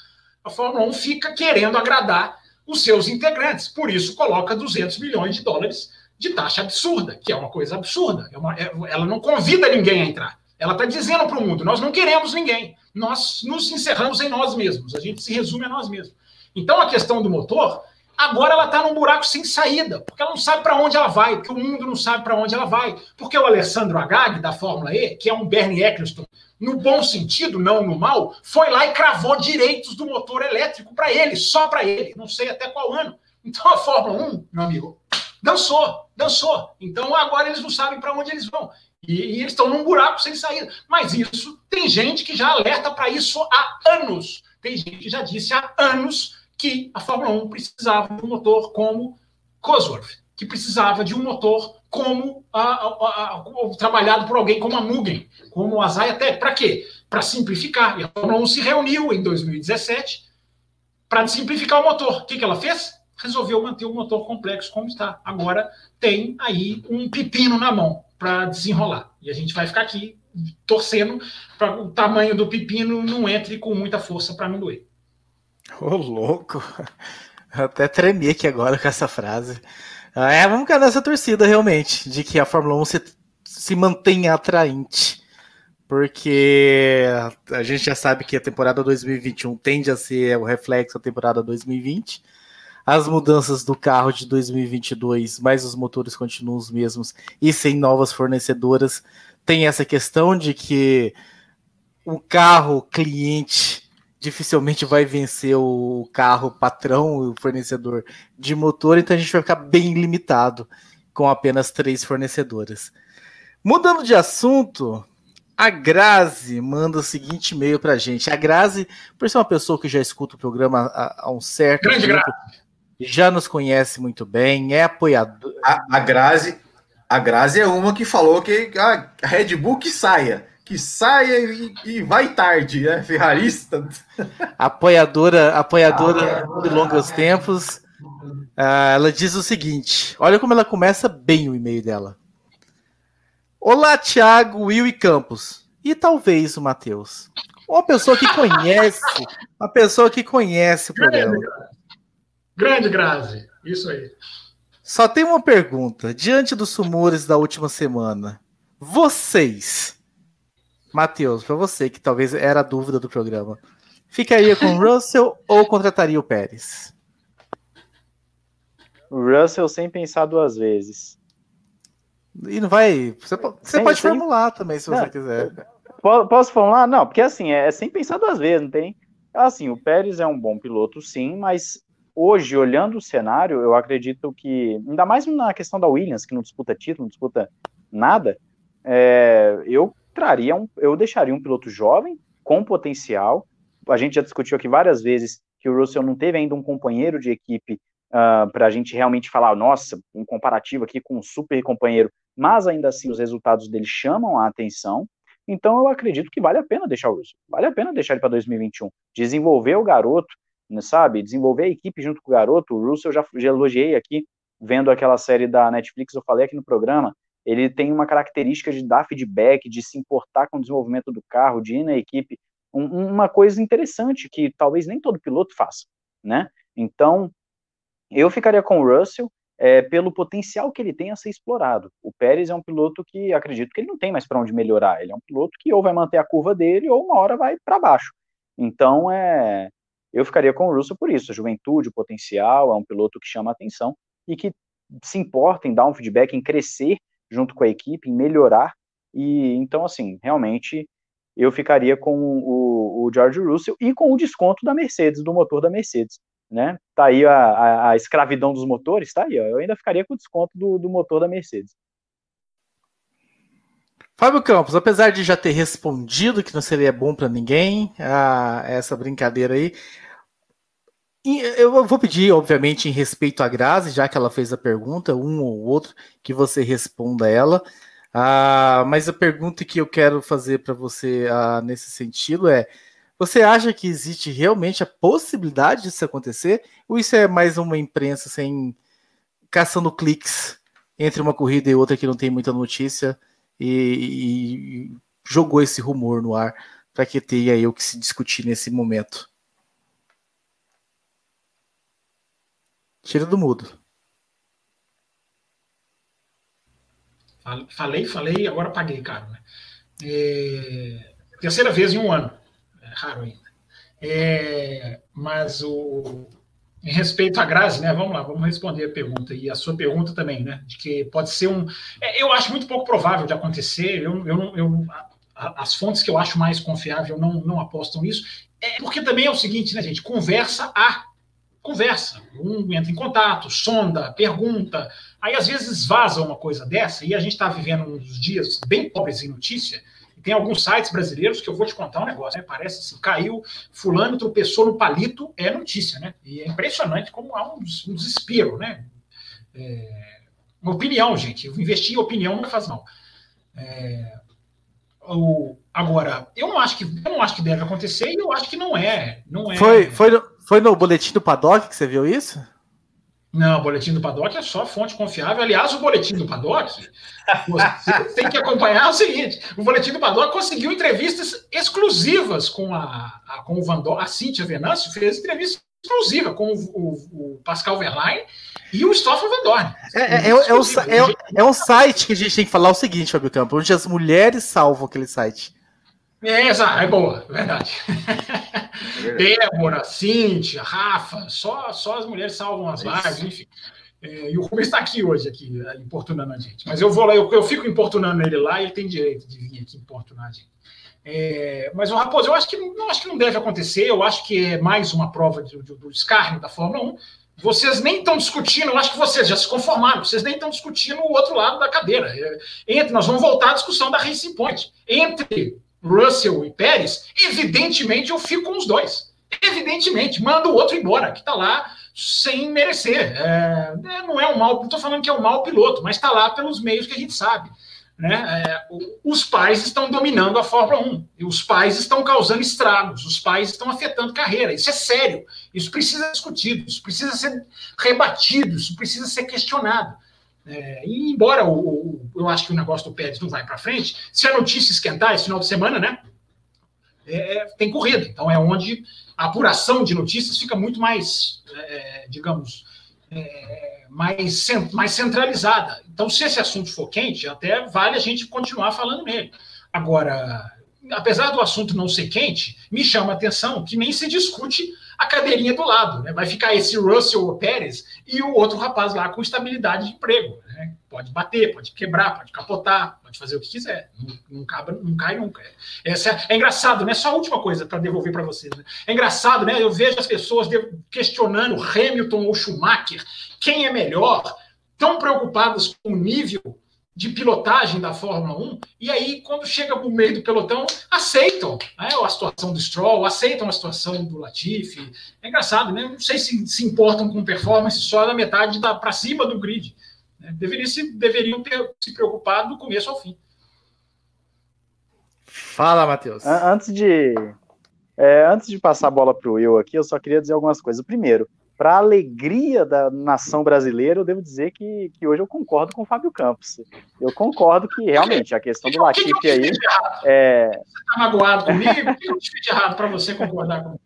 [0.44, 3.68] A Fórmula 1 fica querendo agradar os seus integrantes.
[3.68, 8.30] Por isso, coloca 200 milhões de dólares de taxa absurda, que é uma coisa absurda.
[8.32, 10.40] É uma, é, ela não convida ninguém a entrar.
[10.58, 12.76] Ela está dizendo para o mundo: nós não queremos ninguém.
[12.94, 14.94] Nós nos encerramos em nós mesmos.
[14.94, 16.16] A gente se resume a nós mesmos.
[16.56, 17.82] Então a questão do motor,
[18.20, 21.38] agora ela está num buraco sem saída, porque ela não sabe para onde ela vai,
[21.38, 23.00] porque o mundo não sabe para onde ela vai.
[23.16, 26.26] Porque o Alessandro Agag, da Fórmula E, que é um Bernie Eccleston,
[26.60, 31.10] no bom sentido, não no mal, foi lá e cravou direitos do motor elétrico para
[31.14, 32.14] ele, só para ele.
[32.18, 33.18] Não sei até qual ano.
[33.44, 35.02] Então a Fórmula 1, meu amigo,
[35.42, 36.76] dançou, dançou.
[36.82, 38.70] Então agora eles não sabem para onde eles vão.
[39.02, 40.70] E, e eles estão num buraco sem saída.
[40.90, 44.44] Mas isso tem gente que já alerta para isso há anos.
[44.62, 48.72] Tem gente que já disse há anos que a Fórmula 1 precisava de um motor
[48.74, 49.18] como
[49.62, 53.44] Cosworth, que precisava de um motor como a, a, a,
[53.78, 56.40] trabalhado por alguém como a Mugen, como a Zaya Tech.
[56.40, 56.86] Para quê?
[57.10, 58.00] Para simplificar.
[58.00, 60.30] E a Fórmula 1 se reuniu em 2017
[61.08, 62.22] para simplificar o motor.
[62.22, 63.00] O que, que ela fez?
[63.22, 65.20] resolveu manter o motor complexo como está.
[65.24, 69.12] Agora tem aí um pepino na mão para desenrolar.
[69.22, 70.18] E a gente vai ficar aqui
[70.66, 71.20] torcendo
[71.58, 74.88] para o tamanho do pepino não entre com muita força para não doer.
[75.82, 76.64] Ô, louco!
[77.56, 79.60] Eu até tremi aqui agora com essa frase.
[80.16, 83.04] Ah, é, vamos ficar nessa torcida realmente, de que a Fórmula 1 se,
[83.44, 85.22] se mantenha atraente.
[85.88, 87.06] Porque
[87.52, 91.42] a gente já sabe que a temporada 2021 tende a ser o reflexo da temporada
[91.42, 92.22] 2020
[92.90, 98.12] as mudanças do carro de 2022, mas os motores continuam os mesmos e sem novas
[98.12, 99.04] fornecedoras.
[99.46, 101.14] Tem essa questão de que
[102.04, 103.79] o carro cliente
[104.20, 108.04] dificilmente vai vencer o carro patrão, o fornecedor
[108.38, 110.68] de motor, então a gente vai ficar bem limitado
[111.14, 112.92] com apenas três fornecedoras.
[113.64, 115.04] Mudando de assunto,
[115.58, 118.32] a Grazi manda o seguinte e-mail pra gente.
[118.32, 121.84] A Grazi, por ser uma pessoa que já escuta o programa há, há um certo
[121.84, 122.62] Grande tempo, Grazi.
[123.00, 125.54] já nos conhece muito bem, é apoiador.
[125.64, 126.58] A, a Grazi,
[127.10, 130.48] a Grazi é uma que falou que a Red Bull que saia.
[130.70, 133.02] Que saia e, e vai tarde, né?
[133.02, 133.90] Ferrarista.
[134.56, 137.82] apoiadora, apoiadora de longos tempos.
[138.56, 142.18] Ah, ela diz o seguinte: olha como ela começa bem o e-mail dela.
[143.60, 145.68] Olá, Thiago, Will e Campos.
[145.84, 147.32] E talvez o Matheus.
[147.68, 149.02] Uma pessoa que conhece,
[149.60, 151.36] uma pessoa que conhece o programa.
[152.56, 153.50] Grande Grazi.
[153.66, 154.12] Isso aí.
[154.84, 156.14] Só tem uma pergunta.
[156.14, 158.40] Diante dos rumores da última semana,
[158.80, 159.99] vocês,
[160.94, 163.58] Matheus, para você que talvez era a dúvida do programa,
[164.08, 166.94] ficaria com o Russell ou contrataria o Pérez?
[169.12, 171.18] Russell sem pensar duas vezes.
[172.48, 173.16] E não vai.
[173.20, 175.68] Você, po- você Sem- pode sem- formular também, se você Não, quiser.
[176.02, 176.88] Po- Posso falar?
[176.88, 178.96] Não, porque assim, é, é sem pensar duas vezes, não tem?
[179.34, 181.82] Assim, o Pérez é um bom piloto, sim, mas
[182.16, 186.42] hoje, olhando o cenário, eu acredito que, ainda mais na questão da Williams, que não
[186.42, 187.50] disputa título, não disputa
[187.92, 188.38] nada,
[188.84, 193.48] é, eu traria um, eu deixaria um piloto jovem, com potencial.
[193.88, 197.20] A gente já discutiu aqui várias vezes que o Russell não teve ainda um companheiro
[197.20, 197.80] de equipe
[198.10, 202.88] para a gente realmente falar, nossa, um comparativo aqui com um super companheiro, mas ainda
[202.88, 205.06] assim os resultados dele chamam a atenção.
[205.48, 207.38] Então eu acredito que vale a pena deixar o Russell.
[207.48, 208.90] Vale a pena deixar ele para 2021.
[209.16, 210.34] Desenvolver o garoto,
[210.70, 211.22] né, sabe?
[211.24, 212.76] Desenvolver a equipe junto com o garoto.
[212.76, 214.26] O Russell já, já elogiei aqui,
[214.60, 217.16] vendo aquela série da Netflix, eu falei aqui no programa.
[217.46, 221.62] Ele tem uma característica de dar feedback, de se importar com o desenvolvimento do carro,
[221.62, 222.38] de ir na equipe.
[222.74, 225.86] Um- uma coisa interessante que talvez nem todo piloto faça,
[226.24, 226.50] né?
[226.78, 227.32] Então,
[228.12, 231.92] eu ficaria com o Russell é, pelo potencial que ele tem a ser explorado.
[232.02, 235.02] O Pérez é um piloto que acredito que ele não tem mais para onde melhorar.
[235.02, 237.58] Ele é um piloto que ou vai manter a curva dele ou uma hora vai
[237.66, 238.12] para baixo.
[238.58, 239.70] Então, é,
[240.14, 241.32] eu ficaria com o Russell por isso.
[241.32, 243.96] A juventude, o potencial, é um piloto que chama atenção
[244.28, 244.52] e que
[245.04, 246.98] se importa em dar um feedback, em crescer
[247.30, 248.74] junto com a equipe, em melhorar.
[249.14, 250.88] E então, assim, realmente
[251.36, 255.62] eu ficaria com o, o George Russell e com o desconto da Mercedes, do motor
[255.62, 256.20] da Mercedes
[256.50, 256.78] né?
[256.96, 259.44] Tá aí a, a, a escravidão dos motores, tá aí, ó.
[259.44, 261.76] Eu ainda ficaria com o desconto do, do motor da Mercedes.
[264.18, 268.98] Fábio Campos, apesar de já ter respondido que não seria bom para ninguém a essa
[268.98, 269.74] brincadeira aí,
[271.26, 275.16] e eu vou pedir, obviamente, em respeito à Grazi, já que ela fez a pergunta,
[275.16, 275.94] um ou outro,
[276.24, 277.62] que você responda ela.
[278.14, 282.68] Ah, mas a pergunta que eu quero fazer para você ah, nesse sentido é:
[283.18, 286.64] você acha que existe realmente a possibilidade disso acontecer?
[286.88, 288.76] Ou isso é mais uma imprensa sem
[289.52, 290.60] caçando cliques
[290.98, 293.20] entre uma corrida e outra que não tem muita notícia
[293.60, 294.98] e, e
[295.28, 296.54] jogou esse rumor no ar
[296.94, 299.30] para que tenha aí o que se discutir nesse momento?
[303.04, 303.80] Tira do mudo.
[307.70, 309.28] Falei, falei, agora paguei, caro.
[309.30, 309.40] Né?
[310.04, 312.32] É, terceira vez em um ano.
[312.82, 313.50] É raro ainda.
[314.02, 316.28] É, mas o,
[316.84, 317.94] em respeito à Grazi, né?
[317.94, 320.64] Vamos lá, vamos responder a pergunta e a sua pergunta também, né?
[320.66, 321.66] De que pode ser um.
[322.02, 324.02] É, eu acho muito pouco provável de acontecer.
[324.02, 324.86] Eu, eu, eu,
[325.36, 328.48] as fontes que eu acho mais confiável não, não apostam nisso.
[328.62, 330.02] É porque também é o seguinte, né, gente?
[330.02, 331.09] Conversa a
[331.70, 332.22] conversa.
[332.34, 334.92] Um entra em contato, sonda, pergunta.
[335.22, 338.90] Aí às vezes vaza uma coisa dessa e a gente está vivendo uns dias bem
[338.90, 339.84] pobres em notícia.
[340.18, 342.46] E tem alguns sites brasileiros que eu vou te contar um negócio, né?
[342.48, 346.16] Parece assim, caiu, fulano tropeçou no palito, é notícia, né?
[346.26, 348.84] E é impressionante como há um, um desespero, né?
[349.54, 350.22] É,
[350.62, 351.48] uma opinião, gente.
[351.48, 352.84] Investir em opinião não faz mal.
[353.56, 354.20] É,
[355.02, 358.50] o, agora, eu não acho que eu não acho que deve acontecer e eu acho
[358.50, 359.24] que não é.
[359.30, 359.56] Não é.
[359.56, 360.12] Foi, foi,
[360.50, 362.44] foi no boletim do Paddock que você viu isso?
[363.32, 365.44] Não, o boletim do Paddock é só fonte confiável.
[365.44, 366.74] Aliás, o boletim do Paddock,
[367.48, 373.22] você tem que acompanhar o seguinte: o boletim do Paddock conseguiu entrevistas exclusivas com a,
[373.28, 377.42] a com o Van Dorn, a Cíntia Venâncio fez entrevista exclusiva com o, o, o
[377.46, 378.24] Pascal Verlaine
[378.74, 379.76] e o Stoffel Van Dorn.
[379.94, 382.74] É, é, é, é, um, é, um site que a gente tem que falar o
[382.74, 385.54] seguinte, Fábio Campo, onde as mulheres salvam aquele site.
[386.22, 387.72] É, exato, é boa, verdade.
[389.06, 393.48] É Débora, Cíntia, Rafa, só, só as mulheres salvam as lives, enfim.
[394.02, 396.68] É, e o Rubens está aqui hoje, aqui, é, importunando a gente.
[396.68, 399.38] Mas eu vou lá, eu, eu fico importunando ele lá e ele tem direito de
[399.38, 400.50] vir aqui importunar a gente.
[401.04, 404.26] É, mas, o Raposo, eu acho que, não, acho que não deve acontecer, eu acho
[404.28, 406.98] que é mais uma prova de, de, do escárnio da Fórmula 1.
[407.38, 411.00] Vocês nem estão discutindo, eu acho que vocês já se conformaram, vocês nem estão discutindo
[411.00, 412.14] o outro lado da cadeira.
[412.14, 414.74] É, entre, nós vamos voltar à discussão da Racing Point.
[414.88, 419.10] Entre Russell e Pérez, evidentemente eu fico com os dois.
[419.42, 423.16] Evidentemente, manda o outro embora, que está lá sem merecer.
[423.16, 426.12] É, é, não é um mal, estou falando que é um mau piloto, mas está
[426.12, 427.50] lá pelos meios que a gente sabe.
[427.98, 428.16] Né?
[428.46, 428.66] É,
[429.04, 433.50] os pais estão dominando a Fórmula 1, e os pais estão causando estragos, os pais
[433.50, 434.54] estão afetando carreira.
[434.54, 437.46] Isso é sério, isso precisa ser discutido, isso precisa ser
[437.78, 439.96] rebatido, isso precisa ser questionado.
[440.50, 443.96] É, embora o, o, eu acho que o negócio do Pérez não vai para frente,
[444.12, 446.00] se a notícia esquentar esse final de semana, né?
[447.06, 448.08] É, tem corrida.
[448.08, 448.84] Então é onde
[449.16, 452.66] a apuração de notícias fica muito mais, é, digamos,
[453.12, 455.82] é, mais, mais centralizada.
[455.92, 459.32] Então, se esse assunto for quente, até vale a gente continuar falando nele.
[459.72, 460.52] Agora,
[460.92, 465.06] apesar do assunto não ser quente, me chama a atenção que nem se discute a
[465.08, 466.04] cadeirinha do lado.
[466.04, 466.12] Né?
[466.12, 470.40] Vai ficar esse Russell Pérez e o outro rapaz lá com estabilidade de emprego.
[470.54, 470.74] Né?
[470.90, 473.90] Pode bater, pode quebrar, pode capotar, pode fazer o que quiser.
[473.98, 475.42] Não, não, cabe, não cai nunca.
[475.86, 476.94] Essa é, é engraçado, né?
[476.94, 478.52] Só a última coisa para devolver para vocês.
[478.56, 478.66] Né?
[478.86, 479.62] É engraçado, né?
[479.62, 480.50] Eu vejo as pessoas
[480.92, 483.02] questionando Hamilton ou Schumacher,
[483.40, 484.36] quem é melhor,
[484.78, 486.60] tão preocupadas com o nível
[487.00, 491.88] de pilotagem da Fórmula 1, e aí, quando chega no meio do pelotão, aceitam né,
[492.04, 494.92] a situação do Stroll, aceitam a situação do Latifi.
[495.22, 495.84] É engraçado, né?
[495.84, 499.74] Não sei se se importam com performance só da metade para cima do grid.
[500.20, 500.34] Né?
[500.34, 503.18] Deveriam, se, deveriam ter se preocupado do começo ao fim.
[505.26, 506.26] Fala, Matheus.
[506.26, 507.14] Antes de,
[507.96, 510.60] é, antes de passar a bola para o Will aqui, eu só queria dizer algumas
[510.60, 510.86] coisas.
[510.86, 511.30] Primeiro,
[511.60, 515.86] para alegria da nação brasileira, eu devo dizer que, que hoje eu concordo com o
[515.86, 516.62] Fábio Campos.
[517.02, 519.52] Eu concordo que realmente a questão do Latifi aí.
[520.06, 520.52] É...
[520.52, 521.92] Você está magoado comigo?
[521.92, 523.82] O que eu fiz de errado para você concordar comigo?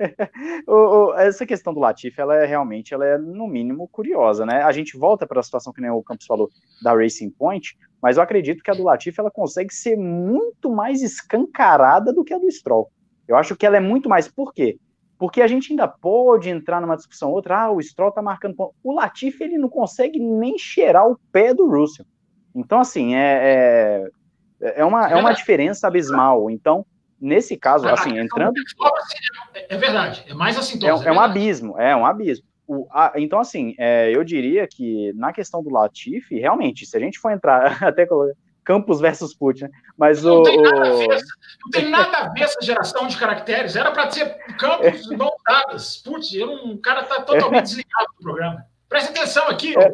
[1.18, 4.62] essa questão do Latifi, ela é realmente, ela é no mínimo curiosa, né?
[4.62, 6.48] A gente volta para a situação que nem o Campos falou
[6.82, 11.02] da Racing Point, mas eu acredito que a do Latifi ela consegue ser muito mais
[11.02, 12.90] escancarada do que a do Stroll.
[13.28, 14.26] Eu acho que ela é muito mais.
[14.26, 14.78] Por quê?
[15.18, 18.74] Porque a gente ainda pode entrar numa discussão outra, ah, o Stroll tá marcando ponto.
[18.82, 22.06] O Latifi, ele não consegue nem cheirar o pé do Russell.
[22.54, 24.10] Então, assim, é,
[24.60, 26.50] é, é, uma, é uma diferença abismal.
[26.50, 26.84] Então,
[27.20, 28.54] nesse caso, assim, entrando...
[29.68, 30.78] É verdade, é mais assim.
[30.84, 32.46] É, é, um abismo, é um abismo.
[32.66, 37.00] O, a, então, assim, é, eu diria que na questão do Latifi, realmente, se a
[37.00, 38.06] gente for entrar, até
[38.64, 39.70] Campos versus Putin, né?
[39.96, 40.42] Mas não o.
[40.42, 43.76] Tem nada a ver, não tem nada a ver essa geração de caracteres.
[43.76, 45.98] Era para ser Campos e não dadas.
[45.98, 48.64] Putz, um cara está totalmente desligado do programa.
[48.88, 49.90] Presta atenção aqui, é,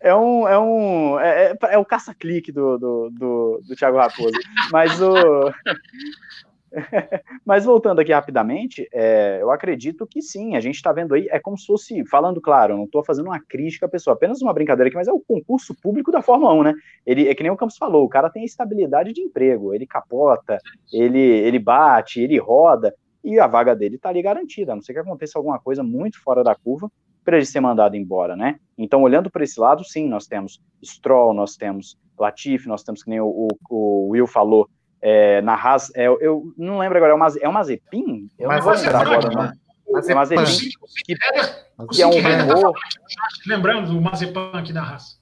[0.00, 0.46] é um.
[0.46, 4.38] É, um é, é, é o caça-clique do, do, do, do Thiago Raposo.
[4.70, 5.14] Mas o.
[7.44, 11.38] Mas voltando aqui rapidamente, é, eu acredito que sim, a gente está vendo aí, é
[11.38, 14.88] como se fosse, falando claro, não estou fazendo uma crítica à pessoa, apenas uma brincadeira
[14.88, 16.74] aqui, mas é o concurso público da Fórmula 1, né?
[17.06, 20.58] Ele, é que nem o Campos falou, o cara tem estabilidade de emprego, ele capota,
[20.92, 24.92] ele, ele bate, ele roda, e a vaga dele está ali garantida, a não ser
[24.92, 26.90] que aconteça alguma coisa muito fora da curva
[27.24, 28.56] para ele ser mandado embora, né?
[28.76, 33.08] Então, olhando por esse lado, sim, nós temos Stroll, nós temos Latifi, nós temos, que
[33.08, 34.68] nem o, o, o Will falou,
[35.06, 38.26] é, na Haas, é, eu não lembro agora, é uma, é uma Mazepin?
[38.38, 40.00] Eu Mas não vou lembrar agora, não.
[40.10, 40.70] É Mazepin,
[41.04, 41.14] que,
[41.92, 42.74] que é um rumor...
[43.46, 45.20] Lembrando do Mazepin aqui da Haas.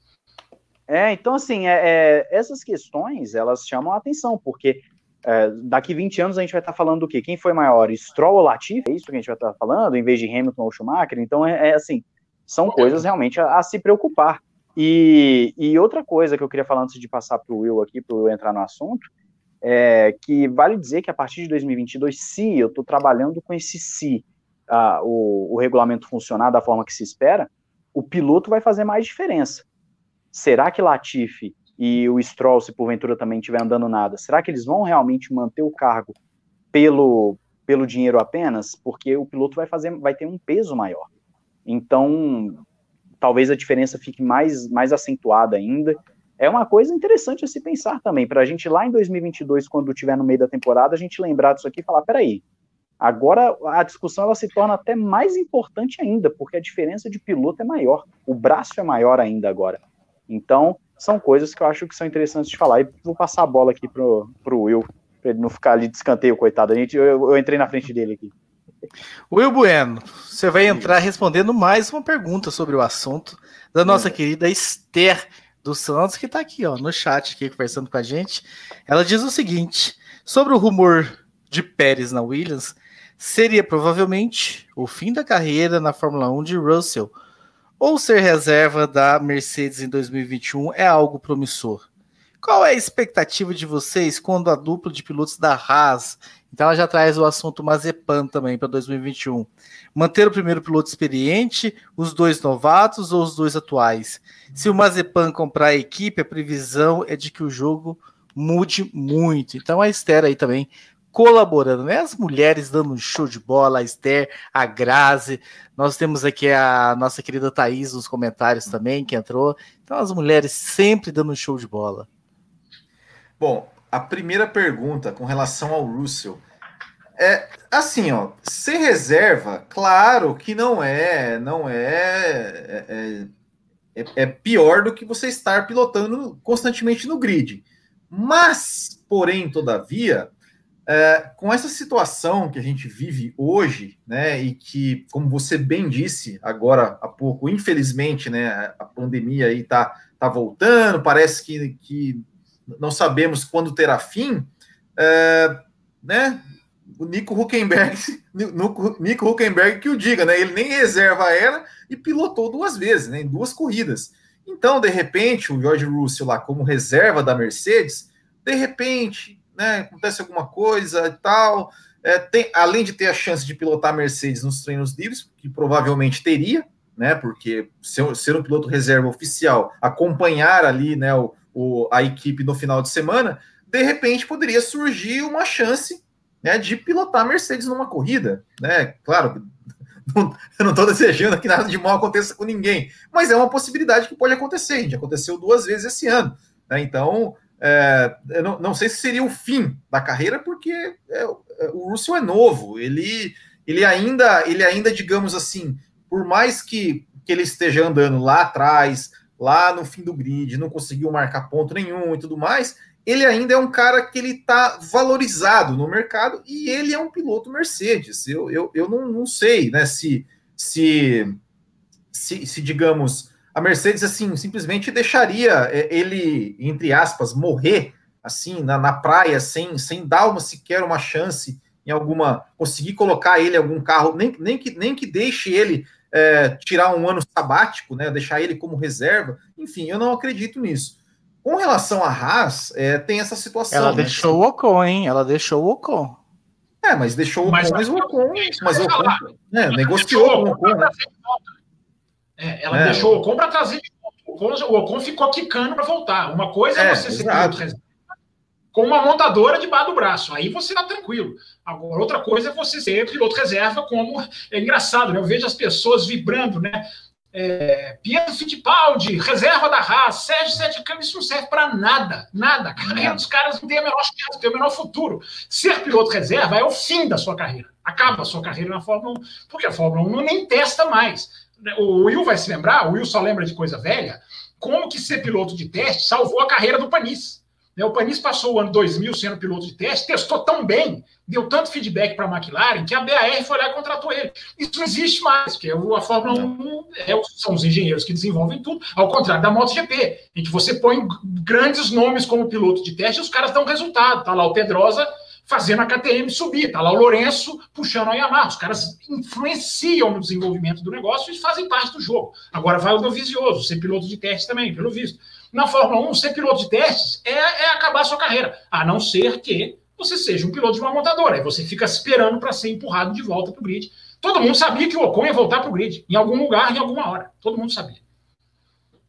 [0.86, 4.80] É, então, assim, é, é, essas questões, elas chamam a atenção, porque
[5.26, 7.20] é, daqui 20 anos a gente vai estar falando do quê?
[7.20, 8.84] Quem foi maior, Stroll ou Latifi?
[8.88, 11.18] É isso que a gente vai estar falando, em vez de Hamilton ou Schumacher?
[11.18, 12.04] Então, é, é assim,
[12.46, 14.40] são coisas realmente a, a se preocupar.
[14.76, 18.00] E, e, outra coisa que eu queria falar antes de passar para o Will aqui,
[18.00, 19.06] para o Will entrar no assunto,
[19.62, 23.78] é, que vale dizer que a partir de 2022, se eu estou trabalhando com esse
[23.78, 24.24] se
[25.02, 27.50] o, o regulamento funcionar da forma que se espera,
[27.92, 29.64] o piloto vai fazer mais diferença.
[30.30, 34.64] Será que Latifi e o Stroll, se porventura também estiver andando nada, será que eles
[34.64, 36.14] vão realmente manter o cargo
[36.70, 37.36] pelo,
[37.66, 38.74] pelo dinheiro apenas?
[38.74, 41.06] Porque o piloto vai fazer, vai ter um peso maior.
[41.66, 42.56] Então,
[43.20, 45.94] talvez a diferença fique mais, mais acentuada ainda
[46.42, 49.92] é uma coisa interessante a se pensar também, para a gente lá em 2022, quando
[49.92, 52.42] estiver no meio da temporada, a gente lembrar disso aqui e falar, peraí,
[52.98, 57.62] agora a discussão ela se torna até mais importante ainda, porque a diferença de piloto
[57.62, 59.80] é maior, o braço é maior ainda agora.
[60.28, 63.46] Então, são coisas que eu acho que são interessantes de falar, e vou passar a
[63.46, 64.84] bola aqui pro, pro Will
[65.20, 66.72] Pra ele não ficar ali de escanteio, coitado.
[66.72, 68.32] A gente, eu, eu entrei na frente dele aqui.
[69.30, 73.38] Will Bueno, você vai entrar respondendo mais uma pergunta sobre o assunto
[73.72, 75.28] da nossa querida Esther
[75.62, 78.42] dos Santos, que está aqui ó, no chat, aqui, conversando com a gente.
[78.86, 82.74] Ela diz o seguinte: sobre o rumor de Pérez na Williams,
[83.16, 87.12] seria provavelmente o fim da carreira na Fórmula 1 de Russell,
[87.78, 91.88] ou ser reserva da Mercedes em 2021 é algo promissor.
[92.42, 96.18] Qual é a expectativa de vocês quando a dupla de pilotos da Haas
[96.52, 99.46] então ela já traz o assunto Mazepan também para 2021.
[99.94, 104.20] Manter o primeiro piloto experiente, os dois novatos ou os dois atuais?
[104.54, 107.98] Se o Mazepan comprar a equipe, a previsão é de que o jogo
[108.34, 109.56] mude muito.
[109.56, 110.68] Então a Esther aí também
[111.10, 112.00] colaborando, né?
[112.00, 115.40] As mulheres dando um show de bola, a Esther, a Grazi.
[115.74, 119.56] Nós temos aqui a nossa querida Thaís nos comentários também, que entrou.
[119.82, 122.08] Então as mulheres sempre dando um show de bola.
[123.42, 126.40] Bom, a primeira pergunta com relação ao Russell.
[127.18, 133.26] É assim, ó, ser reserva, claro que não é, não é, é,
[133.96, 137.64] é, é pior do que você estar pilotando constantemente no grid.
[138.08, 140.28] Mas, porém, todavia,
[140.86, 145.88] é, com essa situação que a gente vive hoje, né, e que, como você bem
[145.88, 152.24] disse agora há pouco, infelizmente, né, a pandemia aí tá, tá voltando, parece que, que
[152.78, 154.46] não sabemos quando terá fim,
[154.96, 155.58] é,
[156.02, 156.42] né?
[156.98, 157.96] O Nico Huckenberg,
[159.00, 160.38] Nico Huckenberg que o diga, né?
[160.40, 163.22] Ele nem reserva era e pilotou duas vezes, né?
[163.22, 164.12] Em duas corridas.
[164.46, 168.10] Então, de repente, o George Russell lá como reserva da Mercedes,
[168.44, 169.80] de repente, né?
[169.80, 171.72] Acontece alguma coisa e tal.
[172.02, 175.48] É, tem, além de ter a chance de pilotar a Mercedes nos treinos livres, que
[175.48, 176.64] provavelmente teria,
[176.96, 177.14] né?
[177.14, 181.14] Porque ser, ser um piloto reserva oficial, acompanhar ali, né?
[181.14, 186.02] O, o, a equipe no final de semana, de repente poderia surgir uma chance
[186.42, 188.44] né, de pilotar a Mercedes numa corrida.
[188.60, 188.94] Né?
[189.04, 189.46] Claro,
[190.14, 193.48] não, eu não estou desejando que nada de mal aconteça com ninguém, mas é uma
[193.48, 194.88] possibilidade que pode acontecer.
[194.88, 196.36] Já aconteceu duas vezes esse ano.
[196.68, 196.80] Né?
[196.80, 201.26] Então, é, eu não, não, sei se seria o fim da carreira, porque é, é,
[201.72, 203.34] o Russell é novo, ele,
[203.64, 205.78] ele, ainda, ele ainda, digamos assim,
[206.10, 209.12] por mais que, que ele esteja andando lá atrás,
[209.42, 213.54] lá no fim do grid, não conseguiu marcar ponto nenhum e tudo mais, ele ainda
[213.54, 218.28] é um cara que ele está valorizado no mercado e ele é um piloto Mercedes.
[218.28, 220.24] Eu, eu, eu não, não sei né, se,
[220.56, 221.36] se,
[222.12, 228.78] se, se, digamos, a Mercedes assim simplesmente deixaria é, ele, entre aspas, morrer assim na,
[228.78, 232.46] na praia sem, sem dar uma, sequer uma chance em alguma.
[232.56, 236.94] conseguir colocar ele em algum carro, nem, nem, que, nem que deixe ele é, tirar
[236.94, 239.38] um ano sabático, né, deixar ele como reserva.
[239.56, 240.98] Enfim, eu não acredito nisso.
[241.42, 243.78] Com relação a Haas, é, tem essa situação.
[243.78, 244.02] Ela né?
[244.02, 245.08] deixou o Ocon, hein?
[245.08, 246.16] Ela deixou o Ocon.
[246.84, 248.32] É, mas deixou o Ocon, mas o Ocon,
[248.62, 250.76] mas o Ocon né, negociou com o Ocon.
[250.76, 250.88] Né?
[252.36, 252.84] É, ela é.
[252.84, 254.66] deixou o Ocon para trazer de volta.
[254.66, 256.32] O Ocon ficou quicando para voltar.
[256.32, 257.24] Uma coisa é, é você ser
[258.72, 260.34] com uma montadora debaixo do braço.
[260.34, 261.34] Aí você está tranquilo.
[261.64, 264.20] Agora, outra coisa é você ser piloto reserva, como
[264.50, 265.18] é engraçado, né?
[265.18, 266.88] Eu vejo as pessoas vibrando, né?
[267.34, 272.70] É, Pietro Fittipaldi, reserva da Haas, Sérgio Sete Câmara, isso não serve para nada, nada.
[272.70, 275.20] A carreira dos caras não tem a menor chance, tem o menor futuro.
[275.48, 277.68] Ser piloto reserva é o fim da sua carreira.
[277.82, 281.30] Acaba a sua carreira na Fórmula 1, porque a Fórmula 1 não nem testa mais.
[281.78, 284.20] O Will vai se lembrar, o Will só lembra de coisa velha,
[284.58, 287.41] como que ser piloto de teste salvou a carreira do Panis.
[287.76, 291.48] Né, o Panis passou o ano 2000 sendo piloto de teste, testou tão bem, deu
[291.48, 294.30] tanto feedback para a McLaren, que a BAR foi lá e contratou ele.
[294.58, 298.84] Isso não existe mais, porque a Fórmula 1 é, são os engenheiros que desenvolvem tudo,
[298.94, 303.22] ao contrário da MotoGP, em que você põe grandes nomes como piloto de teste e
[303.22, 304.20] os caras dão resultado.
[304.20, 305.08] Está lá o Pedrosa
[305.44, 308.48] fazendo a KTM subir, está lá o Lourenço puxando a Yamaha.
[308.48, 312.32] Os caras influenciam no desenvolvimento do negócio e fazem parte do jogo.
[312.52, 315.18] Agora vai o meu visioso, ser piloto de teste também, pelo visto.
[315.52, 318.98] Na Fórmula 1, ser piloto de testes é, é acabar a sua carreira, a não
[318.98, 321.36] ser que você seja um piloto de uma montadora.
[321.36, 323.92] Aí você fica esperando para ser empurrado de volta para o grid.
[324.20, 326.78] Todo mundo sabia que o Ocon ia voltar para o grid, em algum lugar, em
[326.78, 327.30] alguma hora.
[327.40, 328.00] Todo mundo sabia.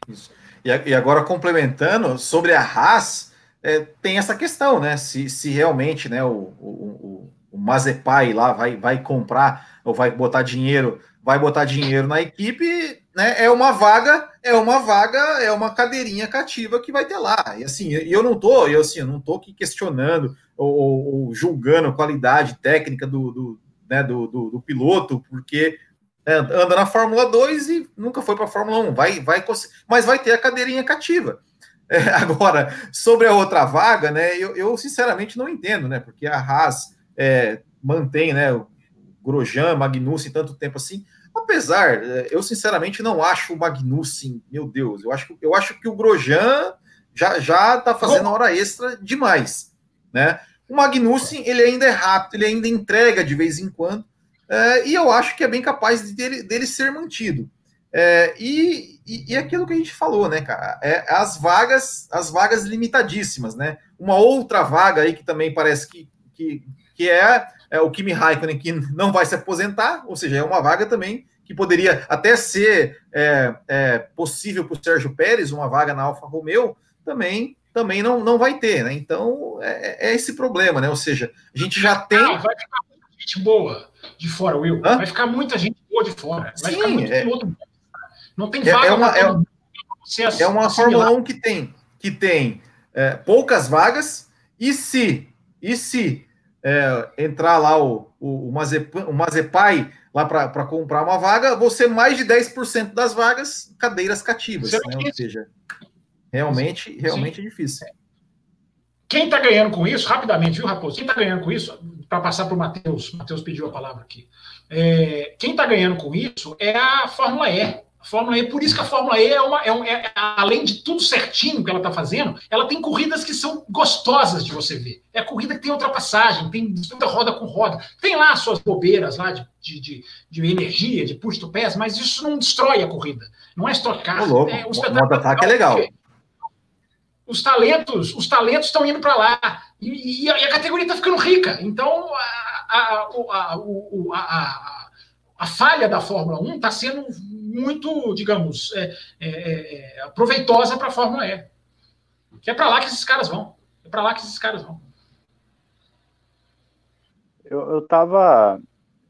[0.08, 0.32] Isso.
[0.66, 4.96] E agora, complementando, sobre a Haas, é, tem essa questão, né?
[4.96, 10.10] Se, se realmente né, o, o, o, o Mazepai lá vai, vai comprar ou vai
[10.10, 15.52] botar dinheiro, vai botar dinheiro na equipe, né, é uma vaga, é uma vaga, é
[15.52, 17.56] uma cadeirinha cativa que vai ter lá.
[17.58, 21.90] E assim, eu não tô, eu assim, eu não tô aqui questionando ou, ou julgando
[21.90, 23.60] a qualidade técnica do, do,
[23.90, 25.78] né, do, do, do piloto, porque
[26.26, 29.44] é, anda na Fórmula 2 e nunca foi para a Fórmula 1, vai, vai,
[29.88, 31.40] mas vai ter a cadeirinha cativa.
[31.90, 34.38] É, agora, sobre a outra vaga, né?
[34.38, 36.00] Eu, eu, sinceramente não entendo, né?
[36.00, 38.54] Porque a Haas é, mantém, né?
[38.54, 38.68] O
[39.24, 41.06] Grosjean, Magnussen tanto tempo assim.
[41.36, 45.88] Apesar, é, eu sinceramente não acho o Magnussen, meu Deus, eu acho, eu acho que
[45.88, 46.74] o Grosjean
[47.14, 49.72] já já tá fazendo hora extra demais,
[50.12, 50.40] né?
[50.70, 54.06] O Magnussen, ele ainda é rápido, ele ainda entrega de vez em quando,
[54.48, 57.50] é, e eu acho que é bem capaz dele, dele ser mantido.
[57.92, 60.80] É, e, e, e, aquilo que a gente falou, né, cara?
[60.82, 63.78] É, as vagas, as vagas limitadíssimas, né?
[64.00, 66.64] Uma outra vaga aí que também parece que, que,
[66.96, 70.62] que é, é o Kimi Raikkonen, que não vai se aposentar, ou seja, é uma
[70.62, 75.92] vaga também que poderia até ser é, é, possível para o Sérgio Pérez, uma vaga
[75.92, 78.94] na Alfa Romeo, também também não, não vai ter, né?
[78.94, 80.88] Então é, é esse problema, né?
[80.88, 82.20] Ou seja, a gente já tem.
[82.20, 84.80] Ah, vai ficar muita gente boa de fora, Will.
[84.86, 84.98] Hã?
[84.98, 86.54] Vai ficar muita gente boa de fora.
[86.62, 87.22] Vai Sim, ficar muito é...
[87.24, 87.58] piloto
[88.38, 88.86] Não tem vaga.
[88.86, 92.62] É, é uma, é, é uma Fórmula 1 que tem, que tem
[92.94, 95.28] é, poucas vagas, e se,
[95.60, 96.28] e se
[96.64, 101.88] é, entrar lá o, o, o, Mazepai, o Mazepai lá para comprar uma vaga, você
[101.88, 104.80] mais de 10% das vagas cadeiras cativas, né?
[104.96, 105.48] Ou seja,
[106.34, 107.42] Realmente, realmente Sim.
[107.42, 107.88] é difícil.
[109.08, 110.96] Quem está ganhando com isso, rapidamente, viu, Raposo?
[110.96, 114.28] Quem está ganhando com isso, para passar para o Matheus, Matheus pediu a palavra aqui.
[114.68, 117.83] É, quem está ganhando com isso é a Fórmula E.
[118.04, 119.62] A Fórmula E, por isso que a Fórmula E é uma.
[119.62, 123.34] É um, é, além de tudo certinho que ela está fazendo, ela tem corridas que
[123.34, 125.02] são gostosas de você ver.
[125.14, 127.82] É a corrida que tem ultrapassagem, tem disputa roda com roda.
[128.02, 131.98] Tem lá suas bobeiras lá de, de, de, de energia, de push to pass, mas
[131.98, 133.26] isso não destrói a corrida.
[133.56, 134.24] Não é Stock Car.
[134.50, 135.80] É, o espetáculo é legal
[137.26, 139.40] os talentos os talentos estão indo para lá
[139.80, 141.58] e, e, a, categoria está ficando rica.
[141.62, 142.20] Então a,
[142.70, 143.10] a,
[144.14, 144.90] a,
[145.38, 147.06] a, falha da Fórmula 1 está sendo
[147.54, 151.46] muito, digamos, é, é, é, proveitosa para a Fórmula E.
[152.42, 153.56] Que é para lá que esses caras vão.
[153.84, 154.82] É para lá que esses caras vão.
[157.46, 158.60] Eu, estava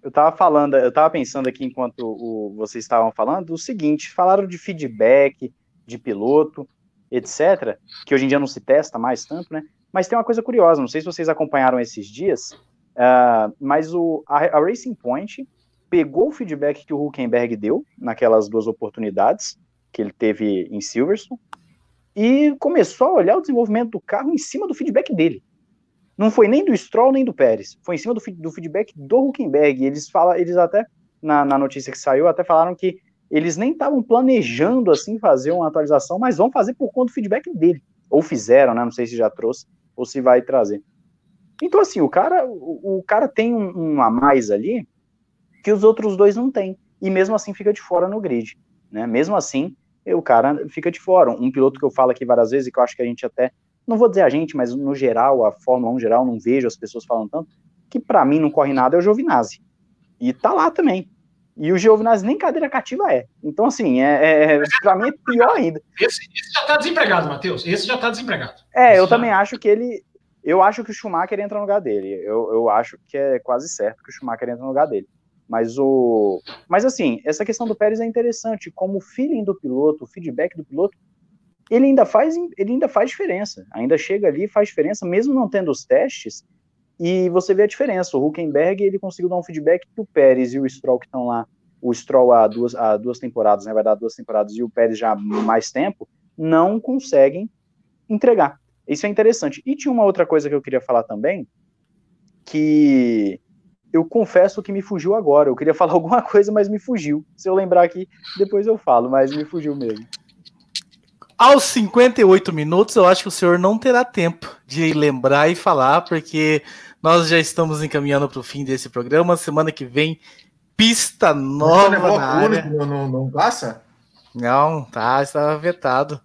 [0.02, 4.46] eu tava falando, eu tava pensando aqui enquanto o, vocês estavam falando o seguinte: falaram
[4.46, 5.54] de feedback
[5.86, 6.68] de piloto
[7.14, 9.62] etc., que hoje em dia não se testa mais tanto, né?
[9.92, 12.52] Mas tem uma coisa curiosa, não sei se vocês acompanharam esses dias,
[12.96, 15.48] uh, mas o, a, a, Racing Point
[15.94, 19.60] pegou o feedback que o Huckenberg deu naquelas duas oportunidades
[19.92, 21.40] que ele teve em Silverstone
[22.16, 25.44] e começou a olhar o desenvolvimento do carro em cima do feedback dele.
[26.18, 29.28] Não foi nem do Stroll nem do Pérez, foi em cima do, do feedback do
[29.28, 29.86] Huckenberg.
[29.86, 30.84] Eles falam, eles até
[31.22, 32.98] na, na notícia que saiu até falaram que
[33.30, 37.54] eles nem estavam planejando assim fazer uma atualização, mas vão fazer por conta do feedback
[37.54, 37.84] dele.
[38.10, 38.84] Ou fizeram, né?
[38.84, 40.82] Não sei se já trouxe ou se vai trazer.
[41.62, 44.88] Então, assim, o cara, o, o cara tem um, um, a mais ali
[45.64, 46.78] que os outros dois não têm.
[47.02, 48.58] E mesmo assim fica de fora no grid.
[48.92, 49.08] Né?
[49.08, 51.32] Mesmo assim, o cara fica de fora.
[51.32, 53.26] Um piloto que eu falo aqui várias vezes, e que eu acho que a gente
[53.26, 53.52] até.
[53.88, 56.76] Não vou dizer a gente, mas no geral, a Fórmula 1 geral, não vejo as
[56.76, 57.50] pessoas falando tanto,
[57.90, 59.62] que para mim não corre nada é o Giovinazzi.
[60.20, 61.10] E tá lá também.
[61.56, 63.26] E o Giovinazzi nem cadeira cativa é.
[63.44, 65.82] Então, assim, é, é para mim é pior ainda.
[66.00, 67.66] Esse, esse já está desempregado, Matheus.
[67.66, 68.62] Esse já está desempregado.
[68.74, 69.10] É, esse eu já...
[69.10, 70.04] também acho que ele.
[70.44, 72.22] Eu acho que o Schumacher entra no lugar dele.
[72.26, 75.08] Eu, eu acho que é quase certo que o Schumacher entra no lugar dele.
[75.54, 76.42] Mas o.
[76.68, 78.72] Mas assim, essa questão do Pérez é interessante.
[78.72, 80.98] Como o feeling do piloto, o feedback do piloto,
[81.70, 83.64] ele ainda faz, ele ainda faz diferença.
[83.72, 86.44] Ainda chega ali faz diferença, mesmo não tendo os testes,
[87.00, 88.18] e você vê a diferença.
[88.18, 91.28] O Huckenberg ele conseguiu dar um feedback que o Pérez e o Stroll que estão
[91.28, 91.48] lá,
[91.80, 94.98] o Stroll há duas, há duas temporadas, né, vai dar duas temporadas, e o Pérez
[94.98, 97.48] já há mais tempo, não conseguem
[98.10, 98.60] entregar.
[98.88, 99.62] Isso é interessante.
[99.68, 101.48] E tinha uma outra coisa que eu queria falar também,
[102.44, 103.40] que
[103.94, 105.50] eu confesso que me fugiu agora.
[105.50, 107.24] Eu queria falar alguma coisa, mas me fugiu.
[107.38, 110.06] Se eu lembrar aqui, depois eu falo, mas me fugiu mesmo.
[111.38, 116.02] Aos 58 minutos, eu acho que o senhor não terá tempo de lembrar e falar,
[116.02, 116.64] porque
[117.02, 119.36] nós já estamos encaminhando para o fim desse programa.
[119.36, 120.20] Semana que vem,
[120.78, 122.66] pista nova na área.
[122.66, 123.84] Não, não, não passa?
[124.34, 126.20] Não, tá, estava vetado.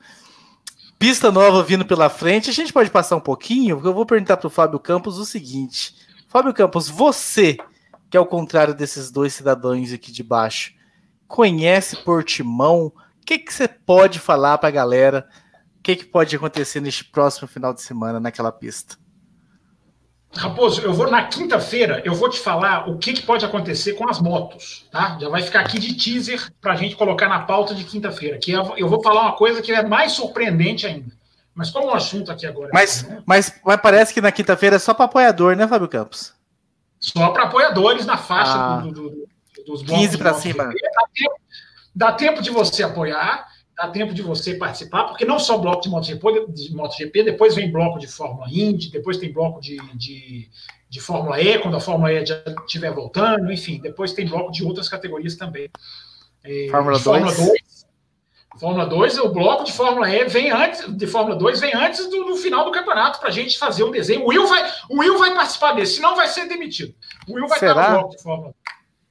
[0.98, 2.50] Pista nova vindo pela frente.
[2.50, 5.24] A gente pode passar um pouquinho, porque eu vou perguntar para o Fábio Campos o
[5.24, 5.94] seguinte:
[6.28, 7.56] Fábio Campos, você,
[8.10, 10.72] que é o contrário desses dois cidadãos aqui de baixo,
[11.26, 12.92] conhece Portimão?
[13.28, 15.28] que, que você pode falar para a galera?
[15.78, 18.96] O que, que pode acontecer neste próximo final de semana naquela pista?
[20.34, 24.08] Raposo, eu vou na quinta-feira, eu vou te falar o que, que, pode acontecer com
[24.08, 25.18] as motos, tá?
[25.20, 28.38] Já vai ficar aqui de teaser para a gente colocar na pauta de quinta-feira.
[28.38, 31.12] Que eu vou falar uma coisa que é mais surpreendente ainda.
[31.58, 32.70] Mas como o assunto aqui agora.
[32.72, 36.32] Mas, é, mas, mas parece que na quinta-feira é só para apoiador, né, Fábio Campos?
[37.00, 39.28] Só para apoiadores na faixa ah, do, do,
[39.66, 40.66] dos 15 para cima.
[40.66, 41.40] Dá tempo,
[41.92, 43.44] dá tempo de você apoiar,
[43.76, 47.72] dá tempo de você participar, porque não só bloco de MotoGP, de MotoGP depois vem
[47.72, 50.48] bloco de Fórmula Indy, depois tem bloco de, de,
[50.88, 54.64] de Fórmula E, quando a Fórmula E já estiver voltando, enfim, depois tem bloco de
[54.64, 55.68] outras categorias também.
[56.44, 57.77] É, Fórmula 2.
[58.58, 62.08] 2 Fórmula 2, o bloco de Fórmula E vem antes, de Fórmula 2 vem antes
[62.08, 64.24] do, do final do campeonato para a gente fazer um desenho.
[64.24, 66.94] O Will vai, o Will vai participar desse, senão vai ser demitido.
[67.28, 67.80] O Will vai Será?
[67.80, 68.54] estar no bloco de Fórmula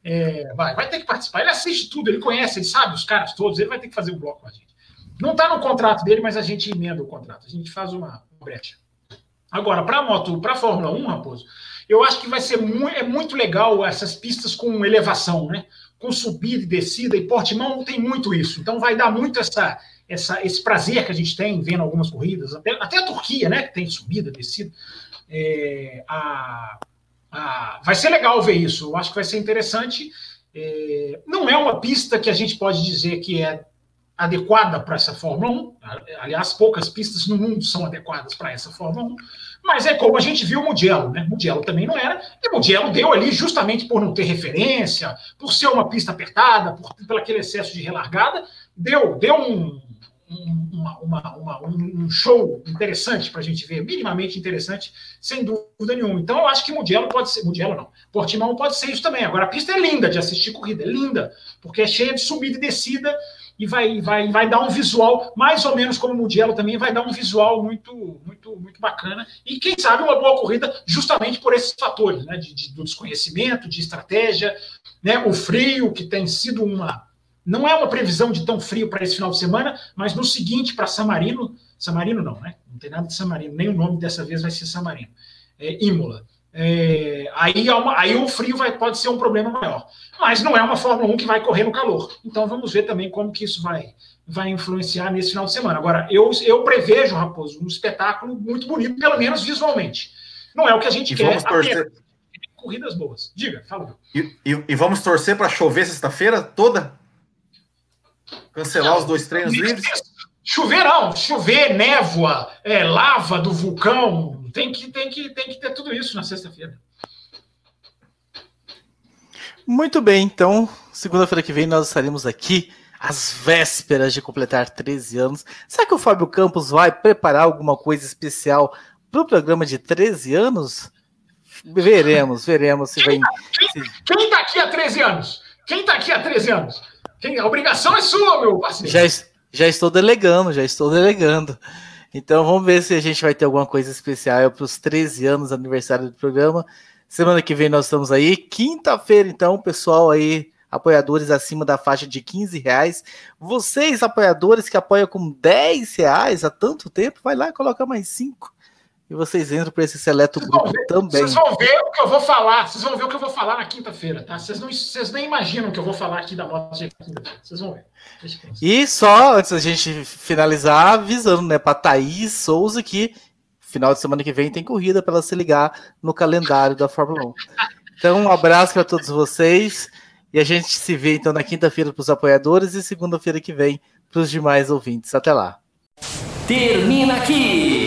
[0.03, 1.41] é, vai, vai ter que participar.
[1.41, 4.11] Ele assiste tudo, ele conhece, ele sabe os caras todos, ele vai ter que fazer
[4.11, 4.67] um bloco com a gente.
[5.19, 8.23] Não está no contrato dele, mas a gente emenda o contrato, a gente faz uma,
[8.39, 8.77] brecha.
[9.51, 11.45] Agora, para a moto, para a Fórmula 1, Raposo,
[11.89, 15.65] eu acho que vai ser muito, é muito legal essas pistas com elevação, né?
[15.99, 18.61] Com subida e descida, e Portimão tem muito isso.
[18.61, 22.53] Então vai dar muito essa, essa, esse prazer que a gente tem vendo algumas corridas,
[22.53, 23.63] até, até a Turquia, né?
[23.63, 24.71] Que tem subida, descida.
[25.29, 26.79] É, a,
[27.31, 28.89] a, vai ser legal ver isso.
[28.89, 30.11] Eu acho que vai ser interessante.
[30.53, 33.65] É, não é uma pista que a gente pode dizer que é
[34.17, 35.77] adequada para essa Fórmula 1.
[36.19, 39.15] Aliás, poucas pistas no mundo são adequadas para essa Fórmula 1.
[39.67, 41.27] Mas é como a gente viu o Mugello, né?
[41.29, 42.21] Mugello também não era.
[42.41, 46.95] E Mugello deu ali justamente por não ter referência, por ser uma pista apertada, por,
[47.05, 48.45] por aquele excesso de relargada,
[48.77, 49.81] deu, deu um,
[50.71, 56.21] uma, uma, uma, um show interessante para a gente ver, minimamente interessante, sem dúvida nenhuma.
[56.21, 59.25] Então, eu acho que Mugello pode ser, Mugello não, Portimão pode ser isso também.
[59.25, 62.57] Agora, a pista é linda de assistir corrida, é linda, porque é cheia de subida
[62.57, 63.13] e descida,
[63.59, 66.93] e vai, vai, vai dar um visual, mais ou menos como o Mugello também, vai
[66.93, 69.25] dar um visual muito, muito, muito bacana.
[69.45, 72.37] E quem sabe uma boa corrida, justamente por esses fatores, né?
[72.37, 74.55] De, de do desconhecimento, de estratégia,
[75.01, 75.17] né?
[75.25, 77.07] O frio, que tem sido uma.
[77.43, 80.75] Não é uma previsão de tão frio para esse final de semana, mas no seguinte,
[80.75, 82.55] para San Marino, San Marino não, né?
[82.69, 85.09] Não tem nada de San Marino, nem o nome dessa vez vai ser San Marino.
[85.57, 86.25] É, Imola.
[86.59, 89.87] É, aí, uma, aí o frio vai, pode ser um problema maior.
[90.19, 92.17] Mas não é uma Fórmula 1 que vai correr no calor.
[92.25, 93.93] Então vamos ver também como que isso vai,
[94.27, 95.77] vai influenciar nesse final de semana.
[95.77, 100.11] Agora, eu, eu prevejo, Raposo, um espetáculo muito bonito, pelo menos visualmente.
[100.55, 101.27] Não é o que a gente e quer.
[101.27, 101.91] Vamos torcer.
[102.55, 103.31] Corridas boas.
[103.35, 103.95] Diga, fala.
[104.15, 106.91] E, e, e vamos torcer para chover sexta-feira toda?
[108.51, 109.85] Cancelar não, os dois treinos livres?
[110.43, 115.71] Chover não, chover, névoa, é, lava do vulcão, tem que, tem que, tem que ter
[115.75, 116.79] tudo isso na sexta-feira.
[119.67, 125.45] Muito bem, então, segunda-feira que vem nós estaremos aqui às vésperas de completar 13 anos.
[125.67, 128.75] Será que o Fábio Campos vai preparar alguma coisa especial
[129.11, 130.91] para o programa de 13 anos?
[131.63, 133.21] Veremos, veremos se quem vem.
[134.05, 135.41] Quem está aqui há 13 anos?
[135.67, 136.81] Quem está aqui há 13 anos?
[137.19, 138.91] Quem, a obrigação é sua, meu parceiro.
[138.91, 141.59] Já, já estou delegando, já estou delegando.
[142.13, 145.51] Então vamos ver se a gente vai ter alguma coisa especial para os 13 anos
[145.51, 146.65] aniversário do programa.
[147.07, 148.35] Semana que vem nós estamos aí.
[148.35, 153.03] Quinta-feira, então, pessoal aí, apoiadores acima da faixa de 15 reais.
[153.39, 158.09] Vocês, apoiadores que apoiam com 10 reais há tanto tempo, vai lá e coloca mais
[158.09, 158.53] 5.
[159.09, 161.21] E vocês entram para esse seleto grupo ver, também.
[161.21, 162.67] Vocês vão ver o que eu vou falar.
[162.67, 164.37] Vocês vão ver o que eu vou falar na quinta-feira, tá?
[164.37, 167.39] Vocês, não, vocês nem imaginam o que eu vou falar aqui da moto de quinta-feira.
[167.41, 167.85] Vocês vão ver.
[168.61, 173.15] E só antes da gente finalizar, avisando, né, para Thaís Souza que
[173.61, 177.27] final de semana que vem tem corrida para ela se ligar no calendário da Fórmula
[177.27, 177.33] 1.
[177.97, 179.89] Então, um abraço para todos vocês
[180.33, 183.79] e a gente se vê então na quinta-feira para os apoiadores e segunda-feira que vem
[184.11, 185.13] para os demais ouvintes.
[185.15, 185.59] Até lá.
[186.47, 187.86] Termina aqui